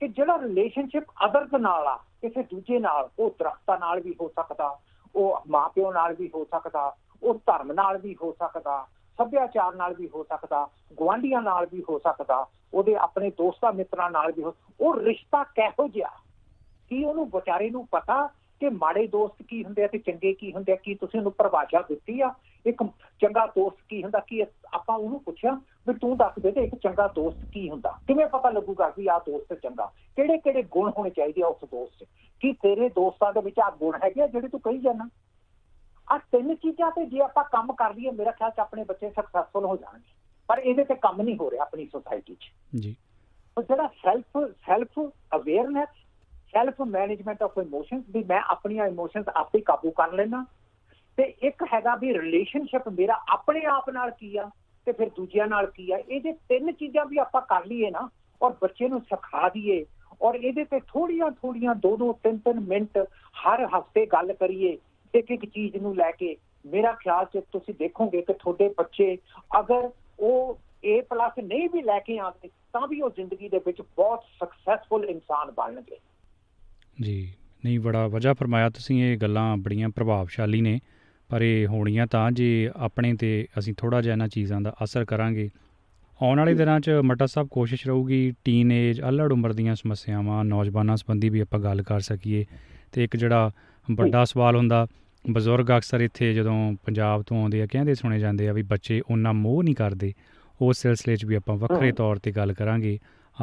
ਕਿ 0.00 0.08
ਜਿਹੜਾ 0.08 0.38
ਰਿਲੇਸ਼ਨਸ਼ਿਪ 0.42 1.10
ਅਦਰਸ 1.24 1.54
ਨਾਲ 1.60 1.86
ਆ 1.86 1.98
ਕਿਸੇ 2.24 2.42
ਦੂਜੇ 2.42 2.78
ਨਾਲ, 2.78 3.08
ਉਹ 3.18 3.30
ਦਰਖਤਾਂ 3.38 3.78
ਨਾਲ 3.78 4.00
ਵੀ 4.00 4.14
ਹੋ 4.20 4.28
ਸਕਦਾ, 4.28 4.78
ਉਹ 5.14 5.40
ਮਾਪਿਓ 5.48 5.92
ਨਾਲ 5.92 6.14
ਵੀ 6.14 6.30
ਹੋ 6.34 6.44
ਸਕਦਾ, 6.44 6.96
ਉਹ 7.22 7.34
ਧਰਮ 7.34 7.72
ਨਾਲ 7.72 7.98
ਵੀ 7.98 8.16
ਹੋ 8.22 8.32
ਸਕਦਾ, 8.32 8.86
ਸੱਭਿਆਚਾਰ 9.18 9.74
ਨਾਲ 9.74 9.94
ਵੀ 9.94 10.08
ਹੋ 10.14 10.22
ਸਕਦਾ 10.24 10.68
ਗਵਾਂਢੀਆਂ 11.00 11.42
ਨਾਲ 11.42 11.66
ਵੀ 11.72 11.84
ਹੋ 11.88 11.98
ਸਕਦਾ, 11.98 12.46
ਉਹਦੇ 12.74 12.94
ਆਪਣੇ 12.96 13.30
ਦੋਸਤਾਂ 13.30 13.72
ਮਿੱਤਰਾਂ 13.72 14.10
ਨਾਲ 14.10 14.32
ਵੀ 14.32 14.42
ਹੋ, 14.42 14.54
ਉਹ 14.80 14.96
ਰਿਸ਼ਤਾ 14.96 15.44
ਕਿਹੋ 15.44 15.88
ਜਿਹਾ? 15.88 16.10
ਕੀ 16.88 17.04
ਉਹਨੂੰ 17.04 17.26
ਵਿਚਾਰੇ 17.26 17.70
ਨੂੰ 17.70 17.86
ਪਤਾ 17.86 18.30
ਕਿ 18.64 18.70
ਮਾੜੇ 18.70 19.06
ਦੋਸਤ 19.06 19.42
ਕੀ 19.42 19.64
ਹੁੰਦੇ 19.64 19.84
ਆ 19.84 19.86
ਤੇ 19.86 19.98
ਚੰਗੇ 19.98 20.32
ਕੀ 20.32 20.52
ਹੁੰਦੇ 20.52 20.72
ਆ 20.72 20.76
ਕੀ 20.76 20.94
ਤੁਸੀਂ 20.94 21.20
ਉਹਨੂੰ 21.20 21.32
ਪਰਿਭਾਸ਼ਾ 21.32 21.80
ਦਿੱਤੀ 21.80 22.20
ਆ? 22.20 22.34
ਇੱਕ 22.66 22.82
ਚੰਗਾ 23.20 23.46
ਦੋਸਤ 23.46 23.76
ਕੀ 23.88 24.02
ਹੁੰਦਾ? 24.02 24.20
ਕੀ 24.20 24.46
ਆਪਾਂ 24.72 24.96
ਉਹਨੂੰ 24.96 25.22
ਪੁੱਛਿਆ 25.22 25.60
ਵੀ 25.88 25.94
ਤੂੰ 25.94 26.16
ਦੱਸ 26.16 26.42
ਦੇ 26.42 26.52
ਤੇ 26.52 26.64
ਇੱਕ 26.64 26.74
ਚੰਗਾ 26.74 27.08
ਦੋਸਤ 27.08 27.38
ਕੀ 27.52 27.70
ਹੁੰਦਾ? 27.70 27.98
ਕਿਵੇਂ 28.06 28.26
ਪਤਾ 28.26 28.50
ਲੱਗੂਗਾ 28.50 28.90
ਕਿ 28.90 29.10
ਆ 29.10 29.18
ਦੋਸਤ 29.18 29.54
ਚੰਗਾ? 29.54 29.92
ਕਿਹੜੇ 30.16 30.38
ਕਿਹੜੇ 30.38 30.62
ਗੁਣ 30.62 30.92
ਹੋਣੇ 30.98 31.10
ਚਾਹੀਦੇ 31.10 31.42
ਆ 31.42 31.46
ਉਸ 31.46 31.64
ਦੋਸਤ 31.64 32.04
'ਚ? 32.04 32.06
ਕੀ 32.40 32.52
ਤੇਰੇ 32.52 32.88
ਦੋਸਤਾਂ 32.88 33.32
ਦੇ 33.32 33.40
ਵਿੱਚ 33.40 33.60
ਆ 33.60 33.70
ਗੁਣ 33.70 33.98
ਹੈਗੇ 34.04 34.22
ਆ 34.22 34.26
ਜਿਹੜੇ 34.26 34.48
ਤੂੰ 34.48 34.60
ਕਹੀ 34.60 34.78
ਜਾਂਦਾ? 34.78 35.08
ਆ 36.12 36.18
ਤਿੰਨ 36.18 36.54
ਚੀਜ਼ਾਂ 36.54 36.90
ਤੇ 36.90 37.06
ਜੇ 37.06 37.20
ਆਪਾਂ 37.20 37.44
ਕੰਮ 37.44 37.72
ਕਰ 37.72 37.94
ਲਈਏ 37.94 38.10
ਮੇਰਾ 38.10 38.30
ਖਿਆਲ 38.30 38.50
ਚ 38.50 38.60
ਆਪਣੇ 38.60 38.84
ਬੱਚੇ 38.84 39.10
ਸਕਸੈਸਫੁਲ 39.10 39.64
ਹੋ 39.64 39.76
ਜਾਣਗੇ। 39.76 40.12
ਪਰ 40.48 40.58
ਇਹਦੇ 40.58 40.84
ਤੇ 40.84 40.94
ਕੰਮ 40.94 41.22
ਨਹੀਂ 41.22 41.36
ਹੋ 41.36 41.50
ਰਿਹਾ 41.50 41.62
ਆਪਣੀ 41.62 41.86
ਸੋਸਾਇਟੀ 41.86 42.34
'ਚ। 42.34 42.52
ਜੀ। 42.80 42.96
ਉਹ 43.58 43.62
ਜਿਹੜਾ 43.62 43.86
self 43.86 44.38
self 44.50 45.00
awareness 45.36 45.88
self 46.54 46.80
management 46.80 47.42
of 47.42 47.58
emotions 47.58 48.02
ਵੀ 48.10 48.22
ਮੈਂ 48.24 48.40
ਆਪਣੀਆਂ 48.50 48.86
ਇਮੋਸ਼ਨਸ 48.86 49.28
ਆਪੇ 49.36 49.60
ਕਾਬੂ 49.60 49.90
ਕਰ 49.90 50.12
ਲੈਣਾ 50.12 50.44
ਤੇ 51.18 51.22
ਇੱਕ 51.42 51.62
ਹੈਗਾ 51.72 51.94
ਵੀ 51.96 52.12
ਰਿਲੇਸ਼ਨਸ਼ਿਪ 52.14 52.88
ਮੇਰਾ 52.88 53.18
ਆਪਣੇ 53.28 53.64
ਆਪ 53.70 53.90
ਨਾਲ 53.90 54.10
ਕੀ 54.10 54.36
ਆ 54.36 54.48
ਤੇ 54.86 54.92
ਫਿਰ 54.92 55.10
ਦੂਜਿਆਂ 55.16 55.46
ਨਾਲ 55.46 55.66
ਕੀ 55.66 55.90
ਆ। 55.92 55.98
ਇਹ 55.98 56.20
ਜੇ 56.20 56.32
ਤਿੰਨ 56.48 56.72
ਚੀਜ਼ਾਂ 56.72 57.04
ਵੀ 57.06 57.18
ਆਪਾਂ 57.18 57.40
ਕਰ 57.40 57.66
ਲਈਏ 57.66 57.90
ਨਾ 57.90 58.08
ਔਰ 58.40 58.54
ਬੱਚੇ 58.62 58.88
ਨੂੰ 58.88 59.00
ਸਿਖਾ 59.00 59.48
ਦਈਏ 59.48 59.84
ਔਰ 60.22 60.34
ਇਹਦੇ 60.34 60.64
ਤੇ 60.64 60.80
ਥੋੜੀਆਂ 60.88 61.30
ਥੋੜੀਆਂ 61.30 61.74
ਦੋ 61.74 61.96
ਦੋ 61.96 62.12
ਤਿੰਨ 62.22 62.38
ਤਿੰਨ 62.38 62.60
ਮਿੰਟ 62.60 62.98
ਹਰ 63.36 63.64
ਹਫ਼ਤੇ 63.66 64.06
ਗੱਲ 64.06 64.32
ਕਰੀਏ, 64.32 64.78
ਇੱਕ 65.14 65.30
ਇੱਕ 65.30 65.44
ਚੀਜ਼ 65.44 65.76
ਨੂੰ 65.76 65.96
ਲੈ 65.96 66.10
ਕੇ। 66.10 66.36
ਮੇਰਾ 66.66 66.92
ਖਿਆਲ 66.92 67.24
ਚ 67.24 67.42
ਤੁਸੀਂ 67.52 67.74
ਦੇਖੋਗੇ 67.78 68.22
ਕਿ 68.22 68.32
ਤੁਹਾਡੇ 68.32 68.68
ਬੱਚੇ 68.78 69.16
ਅਗਰ 69.60 69.90
ਉਹ 70.20 70.58
A+ 70.86 71.00
ਨਹੀਂ 71.42 71.68
ਵੀ 71.72 71.82
ਲੈ 71.82 71.98
ਕੇ 71.98 72.18
ਆਉਂਦੇ, 72.18 72.48
ਤਾਂ 72.72 72.86
ਵੀ 72.88 73.00
ਉਹ 73.00 73.10
ਜ਼ਿੰਦਗੀ 73.10 73.48
ਦੇ 73.48 73.58
ਵਿੱਚ 73.66 73.80
ਬਹੁਤ 73.80 74.24
ਸਕਸੈਸਫੁਲ 74.40 75.04
ਇਨਸਾਨ 75.04 75.50
ਬਣਨਗੇ। 75.50 75.98
ਜੀ। 77.02 77.32
ਨਹੀਂ 77.64 77.80
ਬੜਾ 77.80 78.08
ਵਜ੍ਹਾ 78.08 78.34
ਫਰਮਾਇਆ 78.34 78.70
ਤੁਸੀਂ 78.70 79.04
ਇਹ 79.04 79.16
ਗੱਲਾਂ 79.16 79.56
ਬੜੀਆਂ 79.56 79.88
ਪ੍ਰਭਾਵਸ਼ਾਲੀ 79.88 80.60
ਨੇ। 80.60 80.80
ਪਰ 81.28 81.42
ਇਹ 81.42 81.66
ਹੋਣੀਆਂ 81.66 82.06
ਤਾਂ 82.06 82.32
ਜੇ 82.32 82.70
ਆਪਣੇ 82.76 83.14
ਤੇ 83.14 83.46
ਅਸੀਂ 83.58 83.74
ਥੋੜਾ 83.76 84.00
ਜਿਹਾ 84.00 84.12
ਇਹਨਾਂ 84.12 84.28
ਚੀਜ਼ਾਂ 84.28 84.60
ਦਾ 84.60 84.74
ਅਸਰ 84.84 85.04
ਕਰਾਂਗੇ। 85.04 85.50
ਆਉਣ 86.22 86.38
ਵਾਲੇ 86.38 86.54
ਦਿਨਾਂ 86.54 86.80
'ਚ 86.80 86.90
ਮਟਾ 86.90 87.26
ਸਾਹਿਬ 87.26 87.48
ਕੋਸ਼ਿਸ਼ 87.48 87.86
ਰਹੂਗੀ 87.86 88.32
ਟੀਨੇਜ 88.44 89.00
ਅਲੜ 89.00 89.32
ਉਮਰ 89.32 89.52
ਦੀਆਂ 89.52 89.74
ਸਮੱਸਿਆਵਾਂ 89.74 90.44
ਨੌਜਵਾਨਾਂ 90.44 90.96
ਸੰਬੰਧੀ 90.96 91.28
ਵੀ 91.28 91.40
ਆਪਾਂ 91.40 91.60
ਗੱਲ 91.60 91.82
ਕਰ 91.82 92.00
ਸਕੀਏ। 92.00 92.46
ਤੇ 92.92 93.04
ਇੱਕ 93.04 93.16
ਜਿਹੜਾ 93.16 93.50
ਵੱਡਾ 93.90 94.24
ਸਵਾਲ 94.24 94.56
ਹੁੰਦਾ 94.56 94.86
ਬਜ਼ੁਰਗ 95.30 95.76
ਅਕਸਰ 95.76 96.00
ਇੱਥੇ 96.00 96.34
ਜਦੋਂ 96.34 96.72
ਪੰਜਾਬ 96.86 97.22
ਤੋਂ 97.22 97.42
ਆਉਂਦੇ 97.42 97.62
ਆ 97.62 97.66
ਕਹਿੰਦੇ 97.66 97.94
ਸੁਣੇ 97.94 98.18
ਜਾਂਦੇ 98.18 98.48
ਆ 98.48 98.52
ਵੀ 98.52 98.62
ਬੱਚੇ 98.62 99.02
ਉਹਨਾਂ 99.10 99.34
ਮੋਹ 99.34 99.62
ਨਹੀਂ 99.62 99.74
ਕਰਦੇ। 99.74 100.12
ਉਸ 100.60 100.78
ਸਿਲਸਿਲੇ 100.78 101.16
'ਚ 101.16 101.24
ਵੀ 101.24 101.34
ਆਪਾਂ 101.34 101.56
ਵੱਖਰੇ 101.56 101.92
ਤੌਰ 101.92 102.16
ਤੇ 102.16 102.30
ਗੱਲ 102.30 102.52
ਕਰਾਂਗੇ। 102.52 102.98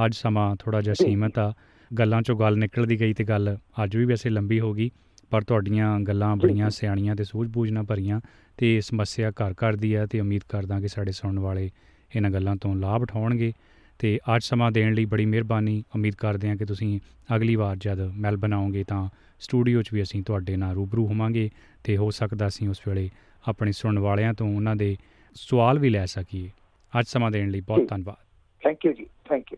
ਅੱਜ 0.05 0.15
ਸਮਾਂ 0.15 0.55
ਥੋੜਾ 0.59 0.81
ਜਿਹਾ 0.81 0.93
ਸੀਮਤ 0.93 1.39
ਆ। 1.39 1.53
ਗੱਲਾਂ 1.97 2.19
'ਚੋਂ 2.19 2.39
ਗੱਲ 2.39 2.57
ਨਿਕਲਦੀ 2.57 2.99
ਗਈ 2.99 3.13
ਤੇ 3.13 3.23
ਗੱਲ 3.23 3.57
ਅੱਜ 3.83 3.97
ਵੀ 3.97 4.05
ਵੈਸੇ 4.05 4.29
ਲੰਬੀ 4.29 4.59
ਹੋ 4.59 4.73
ਗਈ 4.73 4.91
ਪਰ 5.29 5.41
ਤੁਹਾਡੀਆਂ 5.41 5.99
ਗੱਲਾਂ 5.99 6.35
ਬੜੀਆਂ 6.35 6.69
ਸਿਆਣੀਆਂ 6.69 7.15
ਤੇ 7.15 7.23
ਸੂਝ-ਬੂਝ 7.23 7.71
ਨਾਲ 7.71 7.83
ਭਰੀਆਂ 7.83 8.21
ਤੇ 8.57 8.81
ਸਮੱਸਿਆ 8.81 9.31
ਘਰ 9.31 9.51
ਘਰ 9.51 9.75
ਦੀ 9.75 9.93
ਆ 9.93 10.05
ਤੇ 10.05 10.19
ਉਮੀਦ 10.19 10.41
ਕਰਦਾ 10.49 10.79
ਕਿ 10.79 10.87
ਸਾਡੇ 10.87 11.11
ਸੁਣਨ 11.11 11.39
ਵਾਲੇ 11.39 11.69
ਇਹਨਾਂ 12.15 12.29
ਗੱਲਾਂ 12.29 12.55
ਤੋਂ 12.55 12.75
ਲਾਭ 12.75 13.01
ਉਠਾਉਣਗੇ 13.01 13.53
ਤੇ 13.99 14.19
ਅੱਜ 14.35 14.43
ਸਮਾਂ 14.43 14.71
ਦੇਣ 14.71 14.93
ਲਈ 14.93 15.05
ਬੜੀ 15.05 15.25
ਮਿਹਰਬਾਨੀ 15.25 15.83
ਉਮੀਦ 15.95 16.15
ਕਰਦੇ 16.15 16.49
ਹਾਂ 16.49 16.55
ਕਿ 16.55 16.65
ਤੁਸੀਂ 16.65 16.99
ਅਗਲੀ 17.35 17.55
ਵਾਰ 17.55 17.75
ਜਦ 17.75 17.99
ਮੈਲਬਨ 17.99 18.53
ਆਓਗੇ 18.53 18.83
ਤਾਂ 18.83 19.09
ਸਟੂਡੀਓ 19.39 19.81
'ਚ 19.81 19.93
ਵੀ 19.93 20.01
ਅਸੀਂ 20.01 20.23
ਤੁਹਾਡੇ 20.23 20.57
ਨਾਲ 20.57 20.75
ਰੂਬਰੂ 20.75 21.07
ਹੋਵਾਂਗੇ 21.07 21.49
ਤੇ 21.83 21.97
ਹੋ 21.97 22.11
ਸਕਦਾ 22.11 22.47
ਅਸੀਂ 22.47 22.69
ਉਸ 22.69 22.81
ਵੇਲੇ 22.87 23.09
ਆਪਣੇ 23.47 23.71
ਸੁਣਨ 23.71 23.99
ਵਾਲਿਆਂ 23.99 24.33
ਤੋਂ 24.33 24.55
ਉਹਨਾਂ 24.55 24.75
ਦੇ 24.75 24.97
ਸਵਾਲ 25.33 25.79
ਵੀ 25.79 25.89
ਲੈ 25.89 26.05
ਸਕੀਏ। 26.05 26.49
ਅੱਜ 26.99 27.05
ਸਮਾਂ 27.07 27.31
ਦੇਣ 27.31 27.49
ਲਈ 27.49 27.61
ਬਹੁਤ 27.61 27.89
ਧੰਨਵਾਦ। 27.89 28.15
ਥੈਂਕ 28.63 28.85
ਯੂ 28.85 28.93
ਜੀ 28.93 29.05
thank 29.05 29.45
you 29.51 29.57